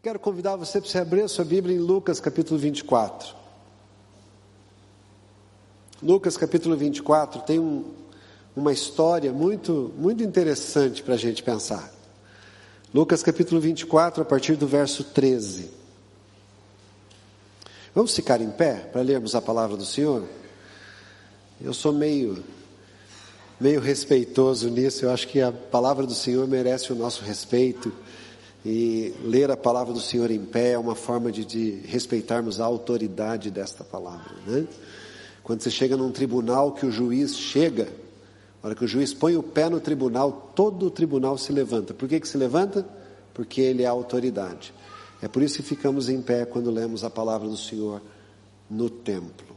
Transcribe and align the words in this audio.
quero 0.00 0.18
convidar 0.20 0.54
você 0.54 0.80
para 0.80 0.88
você 0.88 0.98
abrir 0.98 1.22
a 1.22 1.28
sua 1.28 1.44
Bíblia 1.44 1.74
em 1.74 1.80
Lucas 1.80 2.20
capítulo 2.20 2.58
24. 2.58 3.34
Lucas 6.00 6.36
capítulo 6.36 6.76
24 6.76 7.42
tem 7.42 7.58
um, 7.58 7.84
uma 8.54 8.72
história 8.72 9.32
muito, 9.32 9.92
muito 9.98 10.22
interessante 10.22 11.02
para 11.02 11.14
a 11.14 11.18
gente 11.18 11.42
pensar. 11.42 11.92
Lucas 12.94 13.24
capítulo 13.24 13.60
24, 13.60 14.22
a 14.22 14.24
partir 14.24 14.54
do 14.54 14.68
verso 14.68 15.02
13. 15.02 15.68
Vamos 17.92 18.14
ficar 18.14 18.40
em 18.40 18.50
pé 18.50 18.74
para 18.92 19.02
lermos 19.02 19.34
a 19.34 19.42
palavra 19.42 19.76
do 19.76 19.84
Senhor? 19.84 20.22
Eu 21.60 21.74
sou 21.74 21.92
meio, 21.92 22.44
meio 23.58 23.80
respeitoso 23.80 24.70
nisso, 24.70 25.04
eu 25.04 25.10
acho 25.10 25.26
que 25.26 25.40
a 25.40 25.50
palavra 25.50 26.06
do 26.06 26.14
Senhor 26.14 26.46
merece 26.46 26.92
o 26.92 26.96
nosso 26.96 27.24
respeito. 27.24 27.92
E 28.64 29.14
ler 29.22 29.50
a 29.50 29.56
palavra 29.56 29.92
do 29.92 30.00
Senhor 30.00 30.30
em 30.30 30.44
pé 30.44 30.72
é 30.72 30.78
uma 30.78 30.94
forma 30.94 31.30
de, 31.30 31.44
de 31.44 31.80
respeitarmos 31.86 32.60
a 32.60 32.64
autoridade 32.64 33.50
desta 33.50 33.84
palavra. 33.84 34.34
Né? 34.46 34.66
Quando 35.42 35.62
você 35.62 35.70
chega 35.70 35.96
num 35.96 36.10
tribunal 36.10 36.72
que 36.72 36.84
o 36.84 36.90
juiz 36.90 37.36
chega, 37.36 37.84
na 38.62 38.68
hora 38.68 38.74
que 38.74 38.84
o 38.84 38.88
juiz 38.88 39.14
põe 39.14 39.36
o 39.36 39.42
pé 39.42 39.68
no 39.68 39.80
tribunal, 39.80 40.52
todo 40.54 40.86
o 40.86 40.90
tribunal 40.90 41.38
se 41.38 41.52
levanta. 41.52 41.94
Por 41.94 42.08
que, 42.08 42.18
que 42.18 42.28
se 42.28 42.36
levanta? 42.36 42.86
Porque 43.32 43.60
ele 43.60 43.84
é 43.84 43.86
a 43.86 43.90
autoridade. 43.90 44.74
É 45.22 45.28
por 45.28 45.42
isso 45.42 45.56
que 45.56 45.62
ficamos 45.62 46.08
em 46.08 46.20
pé 46.20 46.44
quando 46.44 46.70
lemos 46.70 47.04
a 47.04 47.10
palavra 47.10 47.48
do 47.48 47.56
Senhor 47.56 48.02
no 48.68 48.90
templo. 48.90 49.56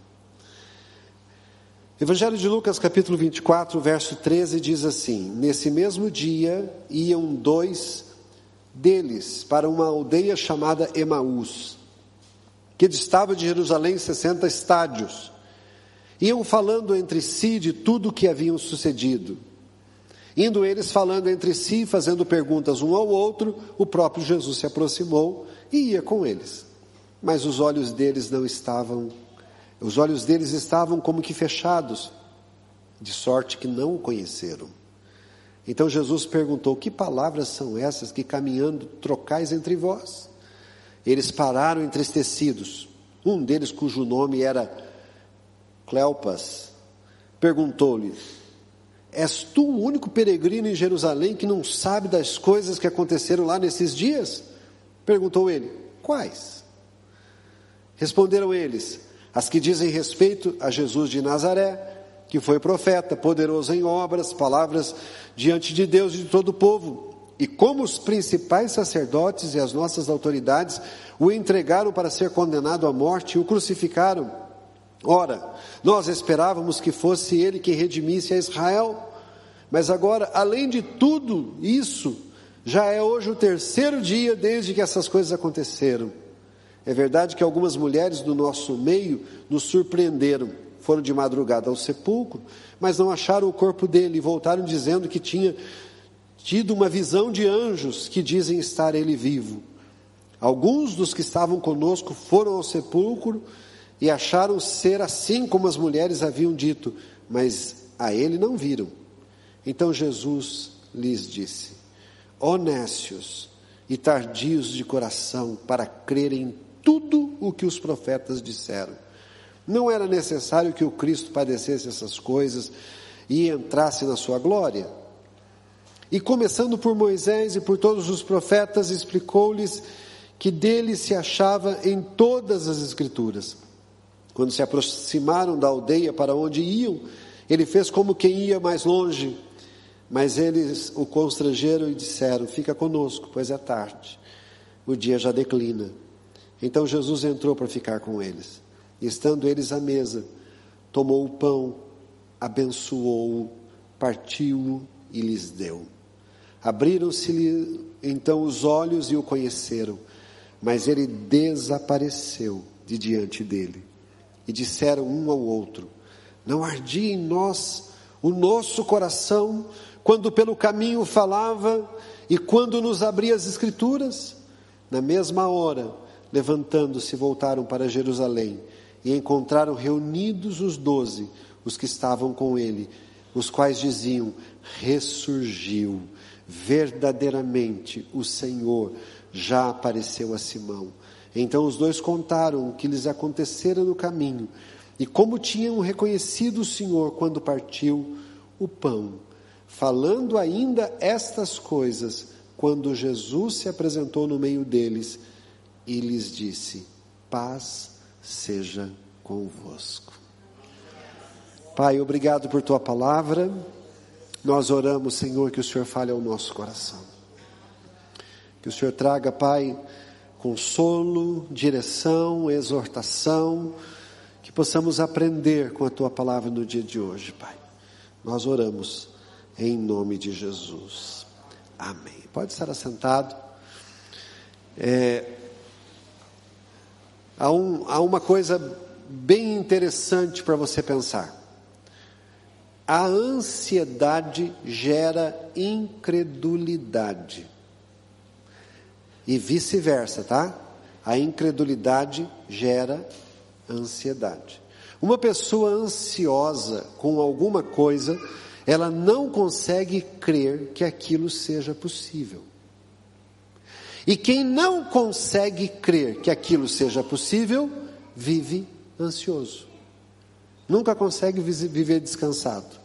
Evangelho 1.99 2.37
de 2.37 2.47
Lucas, 2.47 2.79
capítulo 2.79 3.15
24, 3.17 3.79
verso 3.79 4.15
13, 4.15 4.59
diz 4.59 4.85
assim: 4.85 5.29
Nesse 5.29 5.69
mesmo 5.69 6.09
dia 6.09 6.71
iam 6.89 7.35
dois 7.35 8.10
deles 8.73 9.43
para 9.43 9.69
uma 9.69 9.85
aldeia 9.85 10.35
chamada 10.35 10.89
Emaús, 10.95 11.77
que 12.77 12.87
distava 12.87 13.35
de 13.35 13.45
Jerusalém 13.45 13.97
60 13.97 14.47
estádios. 14.47 15.31
Iam 16.19 16.43
falando 16.43 16.95
entre 16.95 17.21
si 17.21 17.59
de 17.59 17.73
tudo 17.73 18.09
o 18.09 18.13
que 18.13 18.27
haviam 18.27 18.57
sucedido. 18.57 19.37
Indo 20.35 20.63
eles 20.63 20.91
falando 20.91 21.29
entre 21.29 21.53
si, 21.53 21.85
fazendo 21.85 22.25
perguntas 22.25 22.81
um 22.81 22.95
ao 22.95 23.07
outro, 23.07 23.55
o 23.77 23.85
próprio 23.85 24.23
Jesus 24.23 24.57
se 24.57 24.65
aproximou 24.65 25.47
e 25.71 25.91
ia 25.91 26.01
com 26.01 26.25
eles. 26.25 26.65
Mas 27.21 27.45
os 27.45 27.59
olhos 27.59 27.91
deles 27.91 28.31
não 28.31 28.45
estavam, 28.45 29.09
os 29.79 29.97
olhos 29.97 30.25
deles 30.25 30.51
estavam 30.51 30.99
como 30.99 31.21
que 31.21 31.33
fechados, 31.33 32.11
de 32.99 33.11
sorte 33.11 33.57
que 33.57 33.67
não 33.67 33.95
o 33.95 33.99
conheceram. 33.99 34.80
Então 35.67 35.89
Jesus 35.89 36.25
perguntou: 36.25 36.75
Que 36.75 36.89
palavras 36.89 37.47
são 37.47 37.77
essas 37.77 38.11
que 38.11 38.23
caminhando 38.23 38.85
trocais 38.85 39.51
entre 39.51 39.75
vós? 39.75 40.29
Eles 41.05 41.31
pararam 41.31 41.83
entristecidos. 41.83 42.89
Um 43.25 43.43
deles, 43.43 43.71
cujo 43.71 44.03
nome 44.03 44.41
era 44.41 44.71
Cleopas, 45.85 46.71
perguntou-lhe: 47.39 48.13
És 49.11 49.43
tu 49.43 49.63
o 49.63 49.81
único 49.81 50.09
peregrino 50.09 50.67
em 50.67 50.75
Jerusalém 50.75 51.35
que 51.35 51.45
não 51.45 51.63
sabe 51.63 52.07
das 52.07 52.37
coisas 52.37 52.79
que 52.79 52.87
aconteceram 52.87 53.45
lá 53.45 53.59
nesses 53.59 53.95
dias? 53.95 54.43
Perguntou 55.05 55.49
ele: 55.49 55.71
Quais? 56.01 56.63
Responderam 57.95 58.51
eles: 58.51 59.01
As 59.31 59.47
que 59.47 59.59
dizem 59.59 59.89
respeito 59.89 60.55
a 60.59 60.71
Jesus 60.71 61.09
de 61.09 61.21
Nazaré 61.21 62.00
que 62.31 62.39
foi 62.39 62.61
profeta, 62.61 63.13
poderoso 63.13 63.73
em 63.73 63.83
obras, 63.83 64.31
palavras 64.31 64.95
diante 65.35 65.73
de 65.73 65.85
Deus 65.85 66.13
e 66.13 66.19
de 66.19 66.23
todo 66.23 66.47
o 66.47 66.53
povo. 66.53 67.33
E 67.37 67.45
como 67.45 67.83
os 67.83 67.99
principais 67.99 68.71
sacerdotes 68.71 69.53
e 69.53 69.59
as 69.59 69.73
nossas 69.73 70.07
autoridades 70.07 70.79
o 71.19 71.29
entregaram 71.29 71.91
para 71.91 72.09
ser 72.09 72.29
condenado 72.29 72.87
à 72.87 72.93
morte 72.93 73.33
e 73.33 73.37
o 73.37 73.43
crucificaram. 73.43 74.31
Ora, 75.03 75.43
nós 75.83 76.07
esperávamos 76.07 76.79
que 76.79 76.93
fosse 76.93 77.37
ele 77.37 77.59
que 77.59 77.73
redimisse 77.73 78.33
a 78.33 78.37
Israel, 78.37 79.09
mas 79.69 79.89
agora, 79.89 80.31
além 80.33 80.69
de 80.69 80.81
tudo 80.81 81.55
isso, 81.61 82.15
já 82.63 82.85
é 82.85 83.01
hoje 83.01 83.29
o 83.29 83.35
terceiro 83.35 84.01
dia 84.01 84.37
desde 84.37 84.73
que 84.73 84.81
essas 84.81 85.09
coisas 85.09 85.33
aconteceram. 85.33 86.13
É 86.85 86.93
verdade 86.93 87.35
que 87.35 87.43
algumas 87.43 87.75
mulheres 87.75 88.21
do 88.21 88.33
nosso 88.33 88.77
meio 88.77 89.21
nos 89.49 89.63
surpreenderam 89.63 90.60
foram 90.81 91.01
de 91.01 91.13
madrugada 91.13 91.69
ao 91.69 91.75
sepulcro, 91.75 92.41
mas 92.79 92.97
não 92.97 93.09
acharam 93.09 93.47
o 93.47 93.53
corpo 93.53 93.87
dele 93.87 94.17
e 94.17 94.21
voltaram 94.21 94.65
dizendo 94.65 95.07
que 95.07 95.19
tinha 95.19 95.55
tido 96.37 96.73
uma 96.73 96.89
visão 96.89 97.31
de 97.31 97.47
anjos 97.47 98.07
que 98.07 98.21
dizem 98.21 98.59
estar 98.59 98.95
ele 98.95 99.15
vivo. 99.15 99.61
Alguns 100.39 100.95
dos 100.95 101.13
que 101.13 101.21
estavam 101.21 101.59
conosco 101.59 102.13
foram 102.13 102.53
ao 102.53 102.63
sepulcro 102.63 103.43
e 103.99 104.09
acharam 104.09 104.59
ser 104.59 105.01
assim 105.01 105.47
como 105.47 105.67
as 105.67 105.77
mulheres 105.77 106.23
haviam 106.23 106.53
dito, 106.53 106.95
mas 107.29 107.85
a 107.97 108.11
ele 108.11 108.39
não 108.39 108.57
viram. 108.57 108.87
Então 109.63 109.93
Jesus 109.93 110.71
lhes 110.93 111.29
disse: 111.29 111.73
Honécios 112.39 113.49
e 113.87 113.95
tardios 113.95 114.69
de 114.69 114.83
coração 114.83 115.55
para 115.67 115.85
crerem 115.85 116.55
tudo 116.81 117.37
o 117.39 117.51
que 117.51 117.65
os 117.65 117.79
profetas 117.79 118.41
disseram. 118.41 118.93
Não 119.67 119.89
era 119.89 120.07
necessário 120.07 120.73
que 120.73 120.83
o 120.83 120.91
Cristo 120.91 121.31
padecesse 121.31 121.87
essas 121.87 122.19
coisas 122.19 122.71
e 123.29 123.49
entrasse 123.49 124.05
na 124.05 124.15
sua 124.15 124.39
glória? 124.39 124.87
E 126.11 126.19
começando 126.19 126.77
por 126.77 126.93
Moisés 126.93 127.55
e 127.55 127.61
por 127.61 127.77
todos 127.77 128.09
os 128.09 128.21
profetas, 128.21 128.89
explicou-lhes 128.89 129.81
que 130.37 130.51
dele 130.51 130.95
se 130.95 131.15
achava 131.15 131.79
em 131.83 132.01
todas 132.01 132.67
as 132.67 132.81
Escrituras. 132.81 133.55
Quando 134.33 134.51
se 134.51 134.61
aproximaram 134.61 135.57
da 135.57 135.67
aldeia 135.67 136.11
para 136.11 136.35
onde 136.35 136.61
iam, 136.61 137.01
ele 137.49 137.65
fez 137.65 137.89
como 137.89 138.15
quem 138.15 138.45
ia 138.45 138.59
mais 138.59 138.85
longe, 138.85 139.37
mas 140.09 140.37
eles 140.37 140.91
o 140.95 141.05
constrangeram 141.05 141.89
e 141.89 141.95
disseram: 141.95 142.47
Fica 142.47 142.73
conosco, 142.73 143.29
pois 143.31 143.51
é 143.51 143.57
tarde, 143.57 144.19
o 144.85 144.95
dia 144.95 145.19
já 145.19 145.31
declina. 145.31 145.91
Então 146.61 146.87
Jesus 146.87 147.23
entrou 147.23 147.55
para 147.55 147.67
ficar 147.67 147.99
com 147.99 148.21
eles. 148.21 148.61
E 149.01 149.07
estando 149.07 149.49
eles 149.49 149.71
à 149.71 149.79
mesa, 149.79 150.23
tomou 150.91 151.25
o 151.25 151.29
pão, 151.29 151.75
abençoou-o, 152.39 153.49
partiu-o 153.97 154.87
e 155.11 155.21
lhes 155.21 155.49
deu. 155.49 155.87
Abriram-se-lhe 156.63 157.83
então 158.03 158.43
os 158.43 158.63
olhos 158.63 159.09
e 159.09 159.15
o 159.15 159.23
conheceram, 159.23 159.97
mas 160.61 160.87
ele 160.87 161.07
desapareceu 161.07 162.63
de 162.85 162.99
diante 162.99 163.43
dele. 163.43 163.83
E 164.47 164.53
disseram 164.53 165.07
um 165.07 165.31
ao 165.31 165.39
outro: 165.39 165.89
Não 166.45 166.63
ardia 166.63 167.13
em 167.13 167.17
nós 167.17 167.89
o 168.21 168.29
nosso 168.29 168.85
coração 168.85 169.65
quando 170.03 170.31
pelo 170.31 170.55
caminho 170.55 171.03
falava 171.05 171.89
e 172.29 172.37
quando 172.37 172.79
nos 172.81 173.01
abria 173.01 173.33
as 173.33 173.47
Escrituras? 173.47 174.35
Na 174.89 175.01
mesma 175.01 175.47
hora, 175.47 175.91
levantando-se, 176.31 177.15
voltaram 177.15 177.63
para 177.63 177.87
Jerusalém 177.87 178.59
e 179.03 179.15
encontraram 179.15 179.73
reunidos 179.73 180.61
os 180.61 180.77
doze, 180.77 181.27
os 181.65 181.77
que 181.77 181.85
estavam 181.85 182.33
com 182.33 182.57
ele, 182.57 182.89
os 183.33 183.49
quais 183.49 183.79
diziam: 183.79 184.33
ressurgiu, 184.79 186.01
verdadeiramente 186.47 188.07
o 188.13 188.23
Senhor 188.23 188.93
já 189.31 189.69
apareceu 189.69 190.33
a 190.33 190.37
Simão. 190.37 190.91
Então 191.35 191.65
os 191.65 191.77
dois 191.77 192.01
contaram 192.01 192.69
o 192.69 192.73
que 192.73 192.87
lhes 192.87 193.07
acontecera 193.07 193.83
no 193.83 193.95
caminho 193.95 194.49
e 194.99 195.05
como 195.05 195.39
tinham 195.39 195.79
reconhecido 195.79 196.61
o 196.61 196.65
Senhor 196.65 197.11
quando 197.11 197.39
partiu 197.39 198.17
o 198.59 198.67
pão. 198.67 199.13
Falando 199.65 200.37
ainda 200.37 200.93
estas 200.99 201.57
coisas, 201.57 202.27
quando 202.57 202.93
Jesus 202.93 203.55
se 203.55 203.69
apresentou 203.69 204.27
no 204.27 204.37
meio 204.37 204.65
deles 204.65 205.17
e 205.87 205.99
lhes 206.01 206.35
disse: 206.35 206.85
Paz 207.29 207.90
seja 208.21 208.91
convosco. 209.23 210.13
Pai, 211.75 211.99
obrigado 211.99 212.47
por 212.49 212.61
tua 212.61 212.79
palavra. 212.79 213.51
Nós 214.43 214.69
oramos, 214.69 215.15
Senhor, 215.15 215.51
que 215.51 215.59
o 215.59 215.63
Senhor 215.63 215.85
fale 215.85 216.11
ao 216.11 216.19
nosso 216.19 216.53
coração. 216.53 217.01
Que 218.61 218.69
o 218.69 218.71
Senhor 218.71 218.91
traga, 218.91 219.31
Pai, 219.31 219.77
consolo, 220.37 221.47
direção, 221.49 222.49
exortação, 222.49 223.75
que 224.43 224.51
possamos 224.51 224.99
aprender 224.99 225.71
com 225.73 225.85
a 225.85 225.89
tua 225.89 226.09
palavra 226.09 226.49
no 226.49 226.65
dia 226.65 226.83
de 226.83 226.99
hoje, 226.99 227.31
Pai. 227.31 227.55
Nós 228.23 228.45
oramos 228.45 229.09
em 229.57 229.77
nome 229.77 230.17
de 230.17 230.31
Jesus. 230.31 231.25
Amém. 231.77 232.23
Pode 232.33 232.51
estar 232.51 232.69
assentado. 232.69 233.35
É, 234.77 235.40
há, 237.41 237.51
um, 237.51 237.85
há 237.87 237.99
uma 237.99 238.19
coisa 238.19 238.59
bem 239.09 239.55
interessante 239.55 240.43
para 240.43 240.55
você 240.55 240.83
pensar. 240.83 241.35
A 242.87 243.03
ansiedade 243.05 244.53
gera 244.63 245.49
incredulidade. 245.55 247.47
E 249.25 249.39
vice-versa, 249.39 250.23
tá? 250.23 250.55
A 251.03 251.17
incredulidade 251.17 252.29
gera 252.47 253.07
ansiedade. 253.67 254.61
Uma 255.01 255.17
pessoa 255.17 255.71
ansiosa 255.71 256.85
com 256.99 257.19
alguma 257.19 257.63
coisa, 257.63 258.19
ela 258.67 258.91
não 258.91 259.31
consegue 259.31 260.01
crer 260.01 260.73
que 260.75 260.83
aquilo 260.83 261.27
seja 261.27 261.73
possível. 261.73 262.43
E 264.05 264.17
quem 264.17 264.43
não 264.43 264.83
consegue 264.83 265.67
crer 265.67 266.21
que 266.21 266.31
aquilo 266.31 266.67
seja 266.67 267.03
possível, 267.03 267.69
vive 268.15 268.67
ansioso. 268.99 269.67
Nunca 270.67 270.95
consegue 270.95 271.41
viver 271.41 271.99
descansado. 271.99 272.79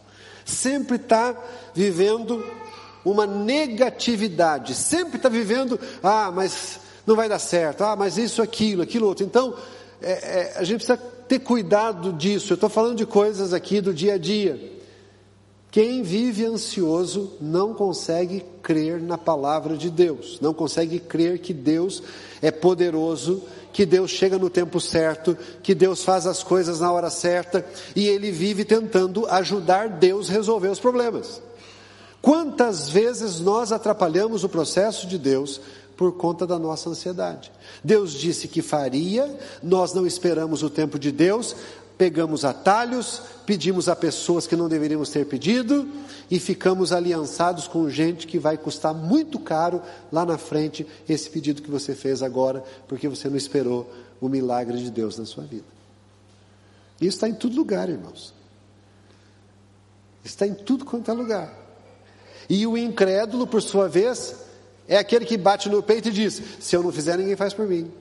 Sempre 0.45 0.97
está 0.97 1.35
vivendo 1.73 2.43
uma 3.03 3.25
negatividade. 3.25 4.75
Sempre 4.75 5.17
está 5.17 5.29
vivendo, 5.29 5.79
ah, 6.03 6.31
mas 6.31 6.79
não 7.05 7.15
vai 7.15 7.29
dar 7.29 7.39
certo. 7.39 7.83
Ah, 7.83 7.95
mas 7.95 8.17
isso, 8.17 8.41
aquilo, 8.41 8.81
aquilo 8.81 9.07
outro. 9.07 9.25
Então, 9.25 9.55
é, 10.01 10.11
é, 10.11 10.53
a 10.57 10.63
gente 10.63 10.85
precisa 10.85 10.97
ter 10.97 11.39
cuidado 11.39 12.13
disso. 12.13 12.53
Eu 12.53 12.55
estou 12.55 12.69
falando 12.69 12.97
de 12.97 13.05
coisas 13.05 13.53
aqui 13.53 13.81
do 13.81 13.93
dia 13.93 14.15
a 14.15 14.17
dia. 14.17 14.76
Quem 15.69 16.01
vive 16.01 16.45
ansioso 16.45 17.33
não 17.41 17.73
consegue 17.73 18.43
crer 18.61 19.01
na 19.01 19.17
palavra 19.17 19.75
de 19.75 19.89
Deus, 19.89 20.39
não 20.39 20.53
consegue 20.53 20.99
crer 20.99 21.39
que 21.39 21.53
Deus 21.53 22.01
é 22.41 22.49
poderoso, 22.51 23.43
que 23.73 23.85
Deus 23.85 24.09
chega 24.09 24.39
no 24.39 24.49
tempo 24.49 24.79
certo, 24.79 25.37
que 25.61 25.75
Deus 25.75 26.03
faz 26.03 26.25
as 26.25 26.41
coisas 26.41 26.79
na 26.79 26.91
hora 26.91 27.09
certa 27.09 27.65
e 27.95 28.07
ele 28.07 28.31
vive 28.31 28.65
tentando 28.65 29.27
ajudar 29.27 29.89
Deus 29.89 30.29
a 30.29 30.33
resolver 30.33 30.69
os 30.69 30.79
problemas. 30.79 31.41
Quantas 32.21 32.89
vezes 32.89 33.39
nós 33.39 33.71
atrapalhamos 33.71 34.43
o 34.43 34.49
processo 34.49 35.05
de 35.05 35.17
Deus 35.17 35.61
por 35.95 36.13
conta 36.13 36.47
da 36.47 36.57
nossa 36.57 36.89
ansiedade? 36.89 37.51
Deus 37.83 38.13
disse 38.13 38.47
que 38.47 38.61
faria, 38.61 39.37
nós 39.61 39.93
não 39.93 40.07
esperamos 40.07 40.63
o 40.63 40.69
tempo 40.69 40.97
de 40.97 41.11
Deus, 41.11 41.55
pegamos 41.97 42.45
atalhos, 42.45 43.21
pedimos 43.45 43.89
a 43.89 43.95
pessoas 43.95 44.45
que 44.45 44.55
não 44.55 44.69
deveríamos 44.69 45.09
ter 45.09 45.25
pedido 45.25 45.87
e 46.29 46.39
ficamos 46.39 46.91
aliançados 46.91 47.67
com 47.67 47.89
gente 47.89 48.27
que 48.27 48.37
vai 48.37 48.57
custar 48.57 48.93
muito 48.93 49.39
caro 49.39 49.81
lá 50.11 50.25
na 50.25 50.37
frente 50.37 50.85
esse 51.07 51.29
pedido 51.29 51.61
que 51.61 51.71
você 51.71 51.95
fez 51.95 52.21
agora, 52.21 52.63
porque 52.87 53.07
você 53.07 53.29
não 53.29 53.37
esperou 53.37 53.91
o 54.21 54.29
milagre 54.29 54.77
de 54.77 54.91
Deus 54.91 55.17
na 55.17 55.25
sua 55.25 55.43
vida. 55.43 55.65
Isso 56.99 57.17
está 57.17 57.27
em 57.27 57.33
todo 57.33 57.55
lugar, 57.55 57.89
irmãos. 57.89 58.33
Está 60.23 60.45
em 60.45 60.53
tudo 60.53 60.85
quanto 60.85 61.09
é 61.09 61.13
lugar. 61.13 61.53
E 62.49 62.65
o 62.67 62.77
incrédulo, 62.77 63.47
por 63.47 63.61
sua 63.61 63.87
vez, 63.87 64.35
é 64.87 64.97
aquele 64.97 65.25
que 65.25 65.37
bate 65.37 65.69
no 65.69 65.81
peito 65.81 66.09
e 66.09 66.11
diz: 66.11 66.41
se 66.59 66.75
eu 66.75 66.83
não 66.83 66.91
fizer, 66.91 67.17
ninguém 67.17 67.35
faz 67.35 67.53
por 67.53 67.67
mim. 67.67 67.91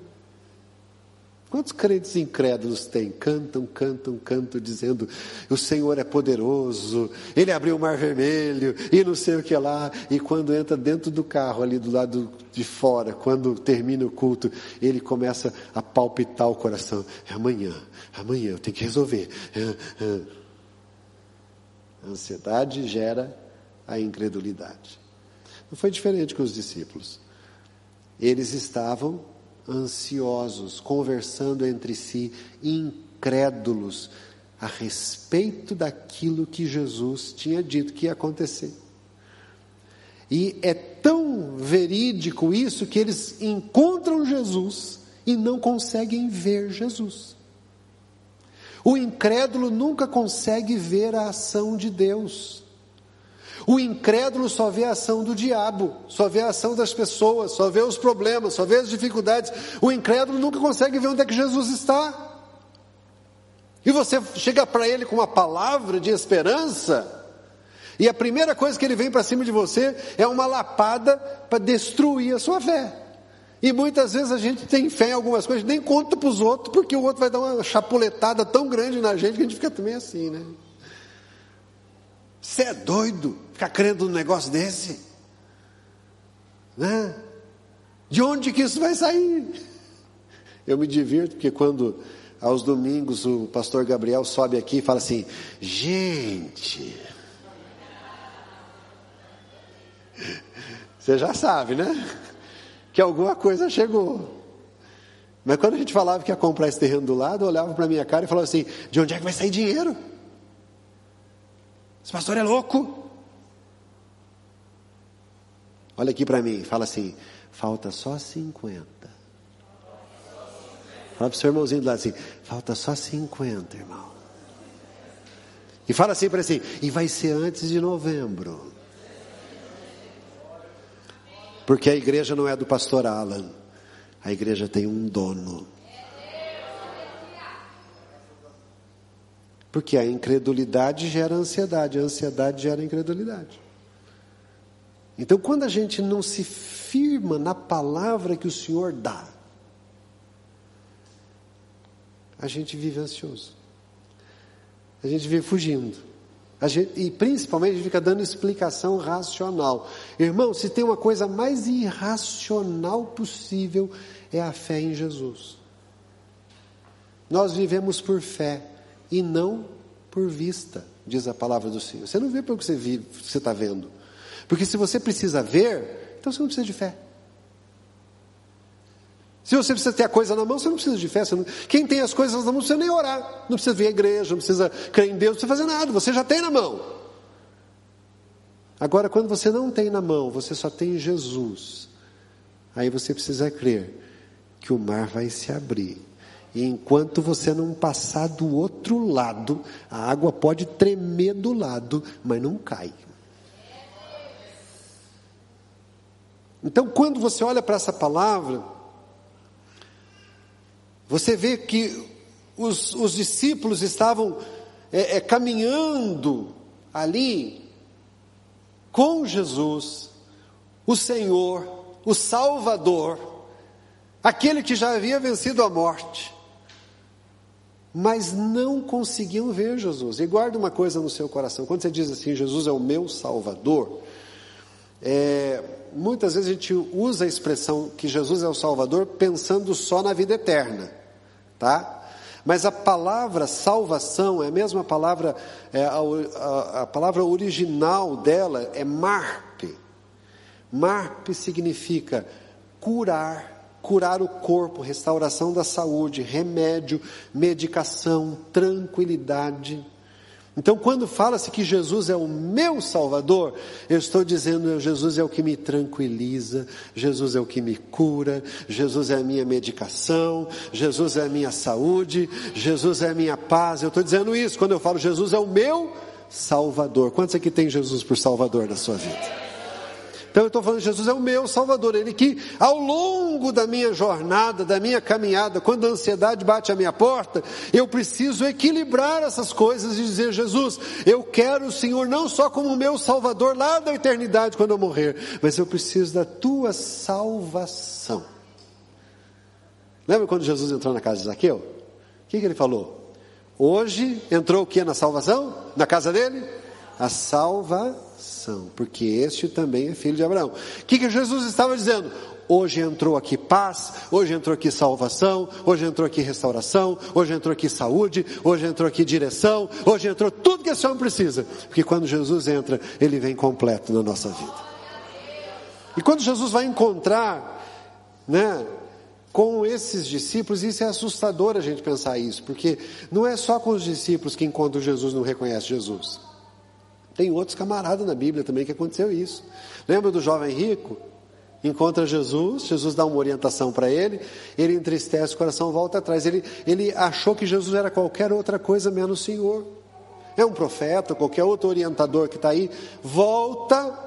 Quantos 1.48 1.70
crentes 1.70 2.16
incrédulos 2.16 2.86
tem? 2.86 3.10
Cantam, 3.10 3.64
cantam, 3.66 4.18
cantam, 4.18 4.60
dizendo: 4.60 5.08
o 5.48 5.56
Senhor 5.56 5.96
é 5.96 6.02
poderoso, 6.02 7.10
Ele 7.36 7.52
abriu 7.52 7.76
o 7.76 7.78
mar 7.78 7.96
vermelho 7.96 8.74
e 8.90 9.04
não 9.04 9.14
sei 9.14 9.36
o 9.36 9.42
que 9.42 9.56
lá. 9.56 9.90
E 10.10 10.18
quando 10.18 10.52
entra 10.52 10.76
dentro 10.76 11.08
do 11.08 11.22
carro, 11.22 11.62
ali 11.62 11.78
do 11.78 11.90
lado 11.90 12.32
de 12.52 12.64
fora, 12.64 13.12
quando 13.12 13.54
termina 13.54 14.04
o 14.04 14.10
culto, 14.10 14.50
ele 14.82 15.00
começa 15.00 15.54
a 15.72 15.80
palpitar 15.80 16.50
o 16.50 16.54
coração: 16.56 17.04
é 17.30 17.34
amanhã, 17.34 17.74
amanhã, 18.12 18.50
eu 18.50 18.58
tenho 18.58 18.76
que 18.76 18.84
resolver. 18.84 19.28
É, 19.54 20.04
é. 20.04 20.20
A 22.04 22.08
ansiedade 22.08 22.86
gera 22.88 23.36
a 23.86 24.00
incredulidade. 24.00 24.98
Não 25.70 25.76
foi 25.76 25.90
diferente 25.92 26.34
com 26.34 26.42
os 26.42 26.52
discípulos. 26.54 27.20
Eles 28.18 28.52
estavam 28.52 29.35
ansiosos, 29.68 30.80
conversando 30.80 31.66
entre 31.66 31.94
si, 31.94 32.32
incrédulos 32.62 34.10
a 34.60 34.66
respeito 34.66 35.74
daquilo 35.74 36.46
que 36.46 36.66
Jesus 36.66 37.32
tinha 37.32 37.62
dito 37.62 37.92
que 37.92 38.06
ia 38.06 38.12
acontecer. 38.12 38.72
E 40.30 40.58
é 40.62 40.74
tão 40.74 41.56
verídico 41.56 42.52
isso 42.52 42.86
que 42.86 42.98
eles 42.98 43.40
encontram 43.40 44.24
Jesus 44.24 45.00
e 45.26 45.36
não 45.36 45.58
conseguem 45.58 46.28
ver 46.28 46.70
Jesus. 46.70 47.36
O 48.84 48.96
incrédulo 48.96 49.70
nunca 49.70 50.06
consegue 50.06 50.76
ver 50.76 51.14
a 51.14 51.28
ação 51.28 51.76
de 51.76 51.90
Deus. 51.90 52.62
O 53.66 53.80
incrédulo 53.80 54.48
só 54.48 54.70
vê 54.70 54.84
a 54.84 54.92
ação 54.92 55.24
do 55.24 55.34
diabo, 55.34 55.96
só 56.06 56.28
vê 56.28 56.40
a 56.40 56.50
ação 56.50 56.76
das 56.76 56.94
pessoas, 56.94 57.50
só 57.52 57.68
vê 57.68 57.82
os 57.82 57.98
problemas, 57.98 58.54
só 58.54 58.64
vê 58.64 58.76
as 58.76 58.88
dificuldades. 58.88 59.52
O 59.80 59.90
incrédulo 59.90 60.38
nunca 60.38 60.60
consegue 60.60 61.00
ver 61.00 61.08
onde 61.08 61.20
é 61.20 61.24
que 61.24 61.34
Jesus 61.34 61.70
está. 61.70 62.14
E 63.84 63.90
você 63.90 64.22
chega 64.36 64.64
para 64.64 64.88
ele 64.88 65.04
com 65.04 65.16
uma 65.16 65.26
palavra 65.26 65.98
de 65.98 66.10
esperança, 66.10 67.24
e 67.98 68.08
a 68.08 68.14
primeira 68.14 68.54
coisa 68.54 68.78
que 68.78 68.84
ele 68.84 68.94
vem 68.94 69.10
para 69.10 69.22
cima 69.22 69.44
de 69.44 69.50
você 69.50 69.96
é 70.18 70.26
uma 70.26 70.46
lapada 70.46 71.16
para 71.48 71.58
destruir 71.58 72.34
a 72.34 72.38
sua 72.38 72.60
fé. 72.60 72.92
E 73.62 73.72
muitas 73.72 74.12
vezes 74.12 74.30
a 74.30 74.38
gente 74.38 74.66
tem 74.66 74.88
fé 74.90 75.08
em 75.08 75.12
algumas 75.12 75.46
coisas, 75.46 75.64
nem 75.64 75.80
conta 75.80 76.16
para 76.16 76.28
os 76.28 76.40
outros, 76.40 76.72
porque 76.72 76.94
o 76.94 77.02
outro 77.02 77.20
vai 77.20 77.30
dar 77.30 77.40
uma 77.40 77.62
chapuletada 77.64 78.44
tão 78.44 78.68
grande 78.68 79.00
na 79.00 79.16
gente 79.16 79.34
que 79.34 79.40
a 79.40 79.42
gente 79.44 79.54
fica 79.54 79.70
também 79.70 79.94
assim, 79.94 80.30
né? 80.30 80.44
Você 82.40 82.64
é 82.64 82.74
doido 82.74 83.45
ficar 83.56 83.70
crendo 83.70 84.04
num 84.04 84.12
negócio 84.12 84.52
desse? 84.52 85.00
Né? 86.76 87.14
De 88.10 88.22
onde 88.22 88.52
que 88.52 88.62
isso 88.62 88.78
vai 88.78 88.94
sair? 88.94 89.66
Eu 90.66 90.76
me 90.76 90.86
divirto 90.86 91.36
porque 91.36 91.50
quando 91.50 91.98
aos 92.38 92.62
domingos 92.62 93.24
o 93.24 93.46
pastor 93.46 93.84
Gabriel 93.86 94.24
sobe 94.24 94.58
aqui 94.58 94.78
e 94.78 94.82
fala 94.82 94.98
assim: 94.98 95.24
gente, 95.58 97.00
você 100.98 101.16
já 101.16 101.32
sabe, 101.32 101.74
né? 101.74 102.06
Que 102.92 103.00
alguma 103.00 103.34
coisa 103.34 103.70
chegou. 103.70 104.44
Mas 105.44 105.56
quando 105.56 105.74
a 105.74 105.78
gente 105.78 105.94
falava 105.94 106.22
que 106.22 106.30
ia 106.30 106.36
comprar 106.36 106.68
esse 106.68 106.78
terreno 106.78 107.02
do 107.02 107.14
lado, 107.14 107.46
olhava 107.46 107.72
para 107.72 107.86
minha 107.86 108.04
cara 108.04 108.26
e 108.26 108.28
falava 108.28 108.44
assim: 108.44 108.66
de 108.90 109.00
onde 109.00 109.14
é 109.14 109.18
que 109.18 109.24
vai 109.24 109.32
sair 109.32 109.50
dinheiro? 109.50 109.96
Esse 112.04 112.12
pastor 112.12 112.36
é 112.36 112.42
louco. 112.42 113.05
Olha 115.96 116.10
aqui 116.10 116.26
para 116.26 116.42
mim, 116.42 116.62
fala 116.62 116.84
assim: 116.84 117.14
falta 117.50 117.90
só 117.90 118.18
50. 118.18 118.84
Fala 121.16 121.30
para 121.30 121.36
o 121.36 121.38
seu 121.38 121.48
irmãozinho 121.48 121.80
do 121.80 121.86
lado 121.86 121.96
assim: 121.96 122.12
falta 122.42 122.74
só 122.74 122.94
50, 122.94 123.76
irmão. 123.76 124.12
E 125.88 125.92
fala 125.94 126.12
assim 126.12 126.28
para 126.28 126.40
assim: 126.40 126.60
e 126.82 126.90
vai 126.90 127.08
ser 127.08 127.32
antes 127.32 127.68
de 127.68 127.80
novembro. 127.80 128.72
Porque 131.66 131.88
a 131.90 131.96
igreja 131.96 132.36
não 132.36 132.46
é 132.46 132.54
do 132.54 132.66
pastor 132.66 133.06
Alan, 133.06 133.50
a 134.22 134.30
igreja 134.30 134.68
tem 134.68 134.86
um 134.86 135.06
dono. 135.06 135.66
Porque 139.72 139.96
a 139.96 140.04
incredulidade 140.04 141.08
gera 141.08 141.34
ansiedade, 141.34 141.98
a 141.98 142.02
ansiedade 142.02 142.62
gera 142.62 142.82
incredulidade. 142.84 143.65
Então, 145.18 145.38
quando 145.38 145.62
a 145.62 145.68
gente 145.68 146.02
não 146.02 146.20
se 146.20 146.44
firma 146.44 147.38
na 147.38 147.54
palavra 147.54 148.36
que 148.36 148.46
o 148.46 148.50
Senhor 148.50 148.92
dá, 148.92 149.26
a 152.38 152.46
gente 152.46 152.76
vive 152.76 153.00
ansioso. 153.00 153.52
A 155.02 155.08
gente 155.08 155.26
vive 155.26 155.42
fugindo. 155.42 155.96
Gente, 156.62 156.98
e 157.00 157.10
principalmente 157.10 157.72
a 157.72 157.74
gente 157.76 157.84
fica 157.84 158.00
dando 158.00 158.22
explicação 158.22 158.96
racional. 158.96 159.88
Irmão, 160.18 160.54
se 160.54 160.70
tem 160.70 160.82
uma 160.82 160.96
coisa 160.96 161.26
mais 161.26 161.66
irracional 161.66 163.04
possível, 163.04 163.90
é 164.32 164.40
a 164.40 164.52
fé 164.52 164.80
em 164.80 164.94
Jesus. 164.94 165.58
Nós 167.28 167.54
vivemos 167.54 168.00
por 168.00 168.20
fé 168.20 168.62
e 169.10 169.22
não 169.22 169.66
por 170.10 170.28
vista, 170.28 170.84
diz 171.06 171.28
a 171.28 171.34
palavra 171.34 171.68
do 171.68 171.78
Senhor. 171.80 172.06
Você 172.06 172.18
não 172.18 172.30
vê 172.30 172.42
pelo 172.42 172.56
que 172.56 172.64
você 172.64 173.38
está 173.38 173.52
vendo. 173.52 173.90
Porque 174.48 174.64
se 174.64 174.76
você 174.76 175.00
precisa 175.00 175.42
ver, 175.42 176.18
então 176.20 176.32
você 176.32 176.38
não 176.40 176.46
precisa 176.46 176.66
de 176.66 176.72
fé. 176.72 176.96
Se 179.44 179.54
você 179.54 179.72
precisa 179.72 179.92
ter 179.92 180.02
a 180.02 180.08
coisa 180.08 180.34
na 180.34 180.44
mão, 180.44 180.58
você 180.58 180.68
não 180.68 180.74
precisa 180.74 180.96
de 180.96 181.08
fé. 181.08 181.22
Não... 181.32 181.44
Quem 181.68 181.86
tem 181.86 182.00
as 182.00 182.12
coisas 182.12 182.36
na 182.36 182.44
mão 182.44 182.54
não 182.54 182.60
precisa 182.60 182.78
nem 182.78 182.90
orar, 182.90 183.46
não 183.48 183.56
precisa 183.56 183.74
vir 183.74 183.86
à 183.86 183.90
igreja, 183.90 184.30
não 184.30 184.38
precisa 184.38 184.68
crer 184.68 185.10
em 185.10 185.16
Deus, 185.16 185.36
não 185.36 185.40
precisa 185.40 185.48
fazer 185.48 185.64
nada, 185.64 185.92
você 185.92 186.12
já 186.12 186.24
tem 186.24 186.40
na 186.40 186.50
mão. 186.50 186.80
Agora, 188.78 189.08
quando 189.08 189.28
você 189.28 189.50
não 189.50 189.70
tem 189.70 189.88
na 189.88 190.00
mão, 190.00 190.30
você 190.30 190.54
só 190.54 190.68
tem 190.68 190.98
Jesus, 190.98 191.88
aí 192.74 192.90
você 192.90 193.14
precisa 193.14 193.50
crer 193.50 194.02
que 194.60 194.72
o 194.72 194.78
mar 194.78 195.06
vai 195.06 195.30
se 195.30 195.52
abrir 195.52 196.06
e 196.56 196.64
enquanto 196.64 197.20
você 197.20 197.52
não 197.52 197.74
passar 197.74 198.28
do 198.28 198.56
outro 198.56 199.06
lado, 199.06 199.60
a 199.90 200.10
água 200.10 200.32
pode 200.32 200.64
tremer 200.64 201.34
do 201.34 201.52
lado, 201.52 202.02
mas 202.24 202.40
não 202.40 202.56
cai. 202.56 202.90
Então, 206.62 206.88
quando 206.88 207.20
você 207.20 207.44
olha 207.44 207.62
para 207.62 207.76
essa 207.76 207.92
palavra, 207.92 208.62
você 211.08 211.36
vê 211.36 211.56
que 211.56 212.06
os, 212.56 212.94
os 212.94 213.12
discípulos 213.12 213.82
estavam 213.82 214.38
é, 214.92 215.16
é, 215.16 215.20
caminhando 215.20 216.54
ali 216.92 217.70
com 218.90 219.26
Jesus, 219.26 220.10
o 220.86 220.96
Senhor, 220.96 221.96
o 222.04 222.14
Salvador, 222.14 223.18
aquele 224.22 224.62
que 224.62 224.74
já 224.74 224.94
havia 224.94 225.20
vencido 225.20 225.62
a 225.62 225.68
morte, 225.68 226.34
mas 227.92 228.32
não 228.32 228.80
conseguiam 228.80 229.52
ver 229.52 229.78
Jesus. 229.78 230.18
E 230.18 230.26
guarda 230.26 230.58
uma 230.58 230.70
coisa 230.70 231.00
no 231.00 231.10
seu 231.10 231.28
coração: 231.28 231.66
quando 231.66 231.82
você 231.82 231.90
diz 231.90 232.10
assim, 232.10 232.34
Jesus 232.34 232.66
é 232.66 232.72
o 232.72 232.80
meu 232.80 233.08
Salvador, 233.08 234.00
é, 235.02 235.62
muitas 235.96 236.34
vezes 236.34 236.50
a 236.50 236.52
gente 236.52 236.74
usa 236.74 237.24
a 237.24 237.28
expressão 237.28 237.90
que 237.96 238.06
Jesus 238.06 238.42
é 238.42 238.48
o 238.48 238.54
Salvador 238.54 239.06
pensando 239.06 239.74
só 239.74 240.02
na 240.02 240.12
vida 240.12 240.34
eterna, 240.34 240.90
tá? 241.58 242.04
Mas 242.44 242.64
a 242.64 242.70
palavra 242.70 243.46
salvação 243.46 244.42
é 244.42 244.48
a 244.48 244.52
mesma 244.52 244.84
palavra, 244.84 245.34
é 245.72 245.84
a, 245.84 245.96
a, 245.96 246.82
a 246.82 246.86
palavra 246.86 247.24
original 247.24 248.16
dela 248.16 248.70
é 248.72 248.84
marpe. 248.84 249.74
Marpe 250.70 251.34
significa 251.34 252.24
curar, 252.78 253.78
curar 253.82 254.22
o 254.22 254.28
corpo, 254.28 254.80
restauração 254.80 255.52
da 255.52 255.64
saúde, 255.64 256.22
remédio, 256.22 257.00
medicação, 257.34 258.38
tranquilidade. 258.52 259.84
Então, 260.58 260.74
quando 260.78 261.06
fala-se 261.06 261.50
que 261.50 261.62
Jesus 261.62 262.08
é 262.08 262.16
o 262.16 262.26
meu 262.26 262.80
Salvador, 262.80 263.52
eu 263.90 263.98
estou 263.98 264.24
dizendo 264.24 264.80
Jesus 264.80 265.18
é 265.18 265.22
o 265.22 265.28
que 265.28 265.42
me 265.42 265.54
tranquiliza, 265.54 266.66
Jesus 266.94 267.36
é 267.36 267.40
o 267.40 267.44
que 267.44 267.60
me 267.60 267.76
cura, 267.76 268.42
Jesus 268.66 269.10
é 269.10 269.16
a 269.16 269.22
minha 269.22 269.44
medicação, 269.44 270.48
Jesus 270.72 271.18
é 271.18 271.26
a 271.26 271.28
minha 271.28 271.50
saúde, 271.50 272.28
Jesus 272.54 273.02
é 273.02 273.10
a 273.10 273.14
minha 273.14 273.36
paz. 273.36 273.82
Eu 273.82 273.88
estou 273.88 274.02
dizendo 274.02 274.34
isso 274.34 274.58
quando 274.58 274.72
eu 274.72 274.80
falo 274.80 274.98
Jesus 274.98 275.34
é 275.34 275.38
o 275.38 275.46
meu 275.46 275.92
Salvador. 276.30 277.10
Quantos 277.10 277.34
aqui 277.34 277.50
tem 277.50 277.68
Jesus 277.68 278.02
por 278.02 278.16
Salvador 278.16 278.66
na 278.66 278.76
sua 278.76 278.94
vida? 278.94 279.45
Então 280.36 280.44
eu 280.44 280.48
estou 280.48 280.62
falando, 280.62 280.80
Jesus 280.80 281.08
é 281.08 281.14
o 281.14 281.18
meu 281.18 281.48
Salvador, 281.48 281.94
Ele 281.94 282.12
que 282.12 282.36
ao 282.60 282.78
longo 282.78 283.50
da 283.52 283.66
minha 283.66 283.94
jornada, 283.94 284.66
da 284.66 284.78
minha 284.78 285.00
caminhada, 285.00 285.62
quando 285.62 285.86
a 285.86 285.88
ansiedade 285.88 286.44
bate 286.44 286.70
à 286.70 286.76
minha 286.76 286.92
porta, 286.92 287.42
eu 287.72 287.88
preciso 287.88 288.44
equilibrar 288.44 289.22
essas 289.22 289.50
coisas 289.50 289.98
e 289.98 290.02
dizer, 290.02 290.34
Jesus, 290.34 290.78
eu 291.06 291.22
quero 291.22 291.68
o 291.68 291.72
Senhor 291.72 292.06
não 292.06 292.28
só 292.28 292.50
como 292.50 292.76
meu 292.76 292.98
Salvador 292.98 293.56
lá 293.56 293.78
da 293.78 293.94
eternidade 293.94 294.58
quando 294.58 294.72
eu 294.72 294.78
morrer, 294.78 295.16
mas 295.40 295.56
eu 295.56 295.64
preciso 295.64 296.12
da 296.12 296.26
Tua 296.26 296.74
salvação. 296.74 298.22
Lembra 300.06 300.26
quando 300.26 300.44
Jesus 300.44 300.70
entrou 300.70 300.92
na 300.92 301.00
casa 301.00 301.16
de 301.16 301.28
Zaqueu? 301.28 301.56
O 301.56 302.28
que, 302.28 302.40
que 302.40 302.44
ele 302.44 302.54
falou? 302.54 303.14
Hoje 303.58 304.20
entrou 304.30 304.64
o 304.64 304.66
que 304.66 304.84
na 304.84 304.92
salvação? 304.92 305.54
Na 305.74 305.86
casa 305.86 306.12
dele? 306.12 306.44
A 306.98 307.08
salvação 307.08 308.16
porque 308.74 309.04
este 309.04 309.48
também 309.48 309.88
é 309.88 309.94
filho 309.94 310.16
de 310.16 310.22
Abraão. 310.22 310.48
O 310.48 310.84
que, 310.84 310.98
que 310.98 311.10
Jesus 311.10 311.44
estava 311.46 311.76
dizendo? 311.76 312.10
Hoje 312.48 312.80
entrou 312.80 313.16
aqui 313.16 313.36
paz, 313.36 313.92
hoje 314.10 314.32
entrou 314.32 314.54
aqui 314.54 314.70
salvação, 314.70 315.48
hoje 315.64 315.84
entrou 315.84 316.06
aqui 316.06 316.20
restauração, 316.20 316.96
hoje 317.12 317.32
entrou 317.32 317.52
aqui 317.52 317.68
saúde, 317.68 318.24
hoje 318.44 318.66
entrou 318.66 318.86
aqui 318.86 319.04
direção, 319.04 319.68
hoje 319.84 320.06
entrou 320.06 320.30
tudo 320.30 320.62
que 320.62 320.70
esse 320.70 320.86
homem 320.86 320.98
precisa. 320.98 321.44
Porque 321.66 321.82
quando 321.82 322.06
Jesus 322.06 322.46
entra, 322.46 322.80
ele 323.00 323.18
vem 323.18 323.34
completo 323.34 323.92
na 323.92 324.02
nossa 324.02 324.28
vida. 324.28 324.54
E 325.96 326.02
quando 326.02 326.20
Jesus 326.20 326.52
vai 326.52 326.66
encontrar, 326.66 327.64
né, 328.28 328.64
com 329.32 329.66
esses 329.66 330.06
discípulos, 330.06 330.62
isso 330.62 330.84
é 330.84 330.86
assustador 330.86 331.56
a 331.56 331.60
gente 331.60 331.82
pensar 331.82 332.16
isso, 332.16 332.42
porque 332.44 332.78
não 333.10 333.26
é 333.26 333.36
só 333.36 333.58
com 333.58 333.70
os 333.70 333.82
discípulos 333.82 334.36
que 334.36 334.44
encontram 334.44 334.80
Jesus 334.80 335.12
não 335.12 335.22
reconhece 335.22 335.66
Jesus. 335.66 336.25
Tem 337.16 337.30
outros 337.30 337.54
camaradas 337.54 338.06
na 338.06 338.14
Bíblia 338.14 338.44
também 338.44 338.64
que 338.64 338.72
aconteceu 338.72 339.10
isso. 339.10 339.42
Lembra 339.88 340.10
do 340.10 340.20
jovem 340.20 340.54
rico? 340.54 340.96
Encontra 341.64 342.06
Jesus, 342.06 342.66
Jesus 342.66 342.94
dá 342.94 343.04
uma 343.04 343.16
orientação 343.16 343.72
para 343.72 343.90
ele, 343.90 344.20
ele 344.56 344.74
entristece 344.74 345.34
o 345.34 345.38
coração, 345.38 345.72
volta 345.72 345.98
atrás. 345.98 346.26
Ele, 346.26 346.44
ele 346.66 346.92
achou 346.92 347.34
que 347.34 347.46
Jesus 347.46 347.74
era 347.74 347.90
qualquer 347.90 348.32
outra 348.32 348.58
coisa 348.58 348.90
menos 348.90 349.24
Senhor. 349.24 349.64
É 350.36 350.44
um 350.44 350.52
profeta, 350.52 351.14
qualquer 351.14 351.44
outro 351.44 351.68
orientador 351.70 352.28
que 352.28 352.36
está 352.36 352.50
aí, 352.50 352.70
volta 353.02 353.98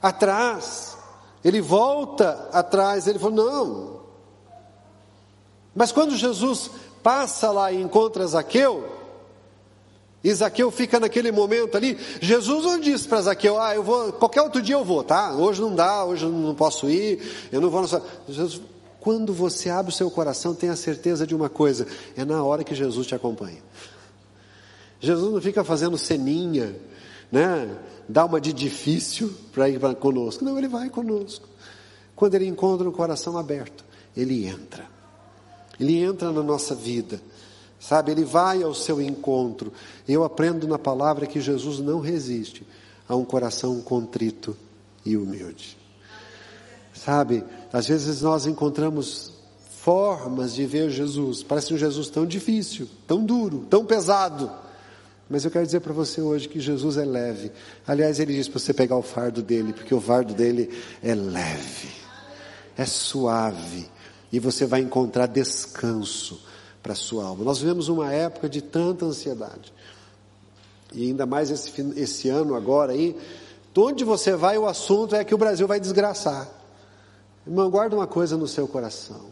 atrás. 0.00 0.96
Ele 1.44 1.60
volta 1.60 2.48
atrás, 2.52 3.06
ele 3.06 3.18
falou: 3.18 3.36
não. 3.36 4.00
Mas 5.74 5.92
quando 5.92 6.16
Jesus 6.16 6.70
passa 7.02 7.50
lá 7.50 7.70
e 7.70 7.80
encontra 7.80 8.26
Zaqueu, 8.26 8.97
e 10.28 10.34
Zaqueu 10.34 10.70
fica 10.70 11.00
naquele 11.00 11.32
momento 11.32 11.74
ali. 11.74 11.96
Jesus 12.20 12.62
não 12.62 12.78
disse 12.78 13.08
para 13.08 13.22
Zaqueu: 13.22 13.58
Ah, 13.58 13.74
eu 13.74 13.82
vou, 13.82 14.12
qualquer 14.12 14.42
outro 14.42 14.60
dia 14.60 14.74
eu 14.74 14.84
vou, 14.84 15.02
tá? 15.02 15.32
Hoje 15.32 15.58
não 15.58 15.74
dá, 15.74 16.04
hoje 16.04 16.26
não 16.26 16.54
posso 16.54 16.88
ir, 16.90 17.48
eu 17.50 17.62
não 17.62 17.70
vou. 17.70 17.86
Jesus, 18.28 18.60
quando 19.00 19.32
você 19.32 19.70
abre 19.70 19.90
o 19.90 19.94
seu 19.94 20.10
coração, 20.10 20.54
tenha 20.54 20.76
certeza 20.76 21.26
de 21.26 21.34
uma 21.34 21.48
coisa: 21.48 21.86
é 22.14 22.26
na 22.26 22.44
hora 22.44 22.62
que 22.62 22.74
Jesus 22.74 23.06
te 23.06 23.14
acompanha. 23.14 23.62
Jesus 25.00 25.32
não 25.32 25.40
fica 25.40 25.64
fazendo 25.64 25.96
ceninha, 25.96 26.76
né? 27.32 27.74
Dá 28.06 28.26
uma 28.26 28.38
de 28.38 28.52
difícil 28.52 29.32
para 29.50 29.66
ir 29.70 29.80
conosco. 29.96 30.44
Não, 30.44 30.58
ele 30.58 30.68
vai 30.68 30.90
conosco. 30.90 31.48
Quando 32.14 32.34
ele 32.34 32.46
encontra 32.46 32.86
o 32.86 32.92
coração 32.92 33.38
aberto, 33.38 33.82
ele 34.14 34.46
entra. 34.46 34.84
Ele 35.80 36.02
entra 36.02 36.30
na 36.30 36.42
nossa 36.42 36.74
vida. 36.74 37.18
Sabe, 37.80 38.10
ele 38.10 38.24
vai 38.24 38.62
ao 38.62 38.74
seu 38.74 39.00
encontro. 39.00 39.72
Eu 40.06 40.24
aprendo 40.24 40.66
na 40.66 40.78
palavra 40.78 41.26
que 41.26 41.40
Jesus 41.40 41.78
não 41.78 42.00
resiste 42.00 42.66
a 43.08 43.14
um 43.14 43.24
coração 43.24 43.80
contrito 43.80 44.56
e 45.04 45.16
humilde. 45.16 45.76
Sabe, 46.92 47.44
às 47.72 47.86
vezes 47.86 48.22
nós 48.22 48.46
encontramos 48.46 49.32
formas 49.80 50.54
de 50.54 50.66
ver 50.66 50.90
Jesus, 50.90 51.42
parece 51.42 51.72
um 51.72 51.78
Jesus 51.78 52.10
tão 52.10 52.26
difícil, 52.26 52.88
tão 53.06 53.24
duro, 53.24 53.64
tão 53.70 53.86
pesado. 53.86 54.50
Mas 55.30 55.44
eu 55.44 55.50
quero 55.50 55.64
dizer 55.64 55.80
para 55.80 55.92
você 55.92 56.20
hoje 56.20 56.48
que 56.48 56.58
Jesus 56.58 56.96
é 56.96 57.04
leve. 57.04 57.52
Aliás, 57.86 58.18
ele 58.18 58.34
diz 58.34 58.48
para 58.48 58.58
você 58.58 58.74
pegar 58.74 58.96
o 58.96 59.02
fardo 59.02 59.40
dele, 59.40 59.72
porque 59.72 59.94
o 59.94 60.00
fardo 60.00 60.34
dele 60.34 60.70
é 61.02 61.14
leve, 61.14 61.88
é 62.76 62.84
suave, 62.84 63.88
e 64.32 64.40
você 64.40 64.66
vai 64.66 64.80
encontrar 64.80 65.26
descanso 65.26 66.47
para 66.88 66.94
a 66.94 66.96
sua 66.96 67.26
alma. 67.26 67.44
Nós 67.44 67.58
vivemos 67.58 67.88
uma 67.88 68.10
época 68.10 68.48
de 68.48 68.62
tanta 68.62 69.04
ansiedade. 69.04 69.74
E 70.90 71.08
ainda 71.08 71.26
mais 71.26 71.50
esse, 71.50 71.70
esse 71.96 72.30
ano 72.30 72.54
agora 72.54 72.92
aí, 72.92 73.14
onde 73.76 74.04
você 74.04 74.34
vai, 74.34 74.56
o 74.56 74.66
assunto 74.66 75.14
é 75.14 75.22
que 75.22 75.34
o 75.34 75.38
Brasil 75.38 75.68
vai 75.68 75.78
desgraçar. 75.78 76.48
Irmão, 77.46 77.70
guarda 77.70 77.94
uma 77.94 78.06
coisa 78.06 78.38
no 78.38 78.48
seu 78.48 78.66
coração. 78.66 79.26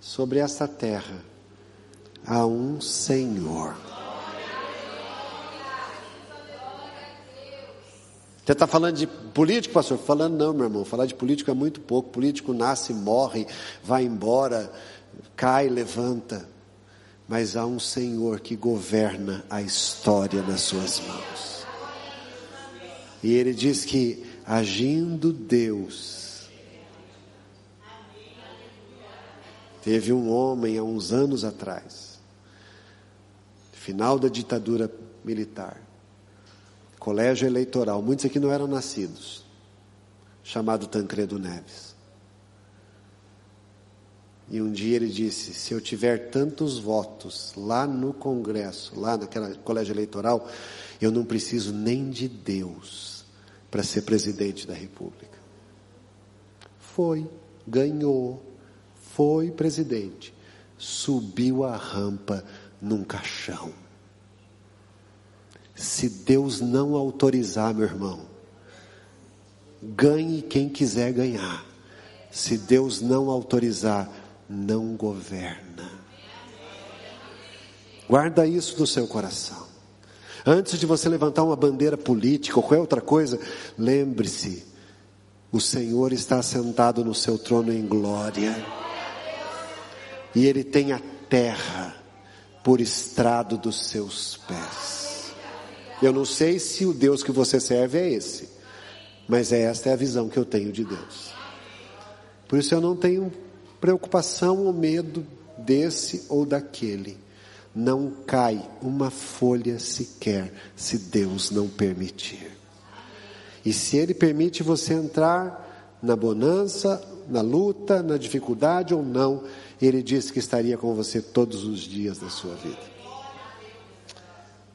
Sobre 0.00 0.38
esta 0.38 0.66
terra 0.66 1.22
há 2.26 2.46
um 2.46 2.80
Senhor. 2.80 3.76
Você 8.44 8.52
está 8.52 8.66
falando 8.66 8.96
de 8.96 9.06
político, 9.06 9.74
pastor? 9.74 9.98
Falando 9.98 10.38
não, 10.38 10.54
meu 10.54 10.64
irmão. 10.64 10.84
Falar 10.86 11.04
de 11.04 11.14
político 11.14 11.50
é 11.50 11.54
muito 11.54 11.82
pouco. 11.82 12.08
Político 12.08 12.54
nasce, 12.54 12.94
morre, 12.94 13.46
vai 13.84 14.04
embora 14.04 14.72
cai, 15.36 15.68
levanta, 15.68 16.48
mas 17.28 17.56
há 17.56 17.66
um 17.66 17.78
Senhor 17.78 18.40
que 18.40 18.56
governa 18.56 19.44
a 19.50 19.60
história 19.60 20.42
nas 20.42 20.62
suas 20.62 21.00
mãos. 21.00 21.66
E 23.22 23.34
ele 23.34 23.52
diz 23.52 23.84
que 23.84 24.24
agindo 24.46 25.30
Deus, 25.30 26.48
teve 29.82 30.12
um 30.12 30.30
homem 30.30 30.78
há 30.78 30.82
uns 30.82 31.12
anos 31.12 31.44
atrás, 31.44 32.18
final 33.72 34.18
da 34.18 34.28
ditadura 34.28 34.90
militar, 35.22 35.80
colégio 36.98 37.46
eleitoral, 37.46 38.00
muitos 38.00 38.24
aqui 38.24 38.40
não 38.40 38.50
eram 38.50 38.66
nascidos, 38.66 39.44
chamado 40.42 40.86
Tancredo 40.86 41.38
Neves. 41.38 41.87
E 44.50 44.62
um 44.62 44.70
dia 44.70 44.96
ele 44.96 45.08
disse: 45.08 45.52
se 45.52 45.74
eu 45.74 45.80
tiver 45.80 46.30
tantos 46.30 46.78
votos 46.78 47.52
lá 47.56 47.86
no 47.86 48.12
Congresso, 48.12 48.98
lá 48.98 49.16
naquela 49.16 49.54
colégio 49.56 49.92
eleitoral, 49.92 50.48
eu 51.00 51.10
não 51.10 51.24
preciso 51.24 51.72
nem 51.72 52.10
de 52.10 52.28
Deus 52.28 53.24
para 53.70 53.82
ser 53.82 54.02
presidente 54.02 54.66
da 54.66 54.74
República. 54.74 55.38
Foi, 56.78 57.28
ganhou, 57.66 58.42
foi 59.14 59.50
presidente, 59.50 60.34
subiu 60.78 61.64
a 61.64 61.76
rampa 61.76 62.42
num 62.80 63.04
caixão. 63.04 63.72
Se 65.74 66.08
Deus 66.08 66.60
não 66.60 66.96
autorizar, 66.96 67.72
meu 67.72 67.84
irmão, 67.84 68.20
ganhe 69.82 70.42
quem 70.42 70.68
quiser 70.68 71.12
ganhar. 71.12 71.64
Se 72.30 72.58
Deus 72.58 73.00
não 73.00 73.30
autorizar, 73.30 74.10
não 74.48 74.96
governa. 74.96 75.90
Guarda 78.08 78.46
isso 78.46 78.78
no 78.78 78.86
seu 78.86 79.06
coração. 79.06 79.66
Antes 80.46 80.78
de 80.80 80.86
você 80.86 81.08
levantar 81.08 81.44
uma 81.44 81.56
bandeira 81.56 81.96
política 81.98 82.56
ou 82.56 82.62
qualquer 82.62 82.80
outra 82.80 83.00
coisa, 83.02 83.38
lembre-se: 83.76 84.64
o 85.52 85.60
Senhor 85.60 86.12
está 86.12 86.42
sentado 86.42 87.04
no 87.04 87.14
seu 87.14 87.38
trono 87.38 87.72
em 87.72 87.86
glória, 87.86 88.56
e 90.34 90.46
Ele 90.46 90.64
tem 90.64 90.92
a 90.92 91.00
terra 91.28 91.94
por 92.64 92.80
estrado 92.80 93.58
dos 93.58 93.88
seus 93.88 94.38
pés. 94.48 95.32
Eu 96.00 96.12
não 96.12 96.24
sei 96.24 96.58
se 96.58 96.86
o 96.86 96.94
Deus 96.94 97.22
que 97.22 97.32
você 97.32 97.60
serve 97.60 97.98
é 97.98 98.10
esse, 98.10 98.48
mas 99.26 99.52
esta 99.52 99.90
é 99.90 99.92
a 99.92 99.96
visão 99.96 100.28
que 100.28 100.38
eu 100.38 100.44
tenho 100.44 100.72
de 100.72 100.84
Deus. 100.84 101.32
Por 102.46 102.58
isso 102.58 102.74
eu 102.74 102.80
não 102.80 102.96
tenho 102.96 103.30
preocupação 103.80 104.64
ou 104.64 104.72
medo 104.72 105.26
desse 105.56 106.24
ou 106.28 106.44
daquele. 106.44 107.18
Não 107.74 108.10
cai 108.26 108.68
uma 108.82 109.10
folha 109.10 109.78
sequer 109.78 110.52
se 110.74 110.98
Deus 110.98 111.50
não 111.50 111.68
permitir. 111.68 112.50
E 113.64 113.72
se 113.72 113.96
Ele 113.96 114.14
permite 114.14 114.62
você 114.62 114.94
entrar 114.94 115.98
na 116.02 116.16
bonança, 116.16 117.02
na 117.28 117.40
luta, 117.40 118.02
na 118.02 118.16
dificuldade 118.16 118.94
ou 118.94 119.02
não, 119.02 119.44
Ele 119.80 120.02
disse 120.02 120.32
que 120.32 120.38
estaria 120.38 120.78
com 120.78 120.94
você 120.94 121.20
todos 121.20 121.64
os 121.64 121.80
dias 121.80 122.18
da 122.18 122.30
sua 122.30 122.54
vida. 122.54 122.98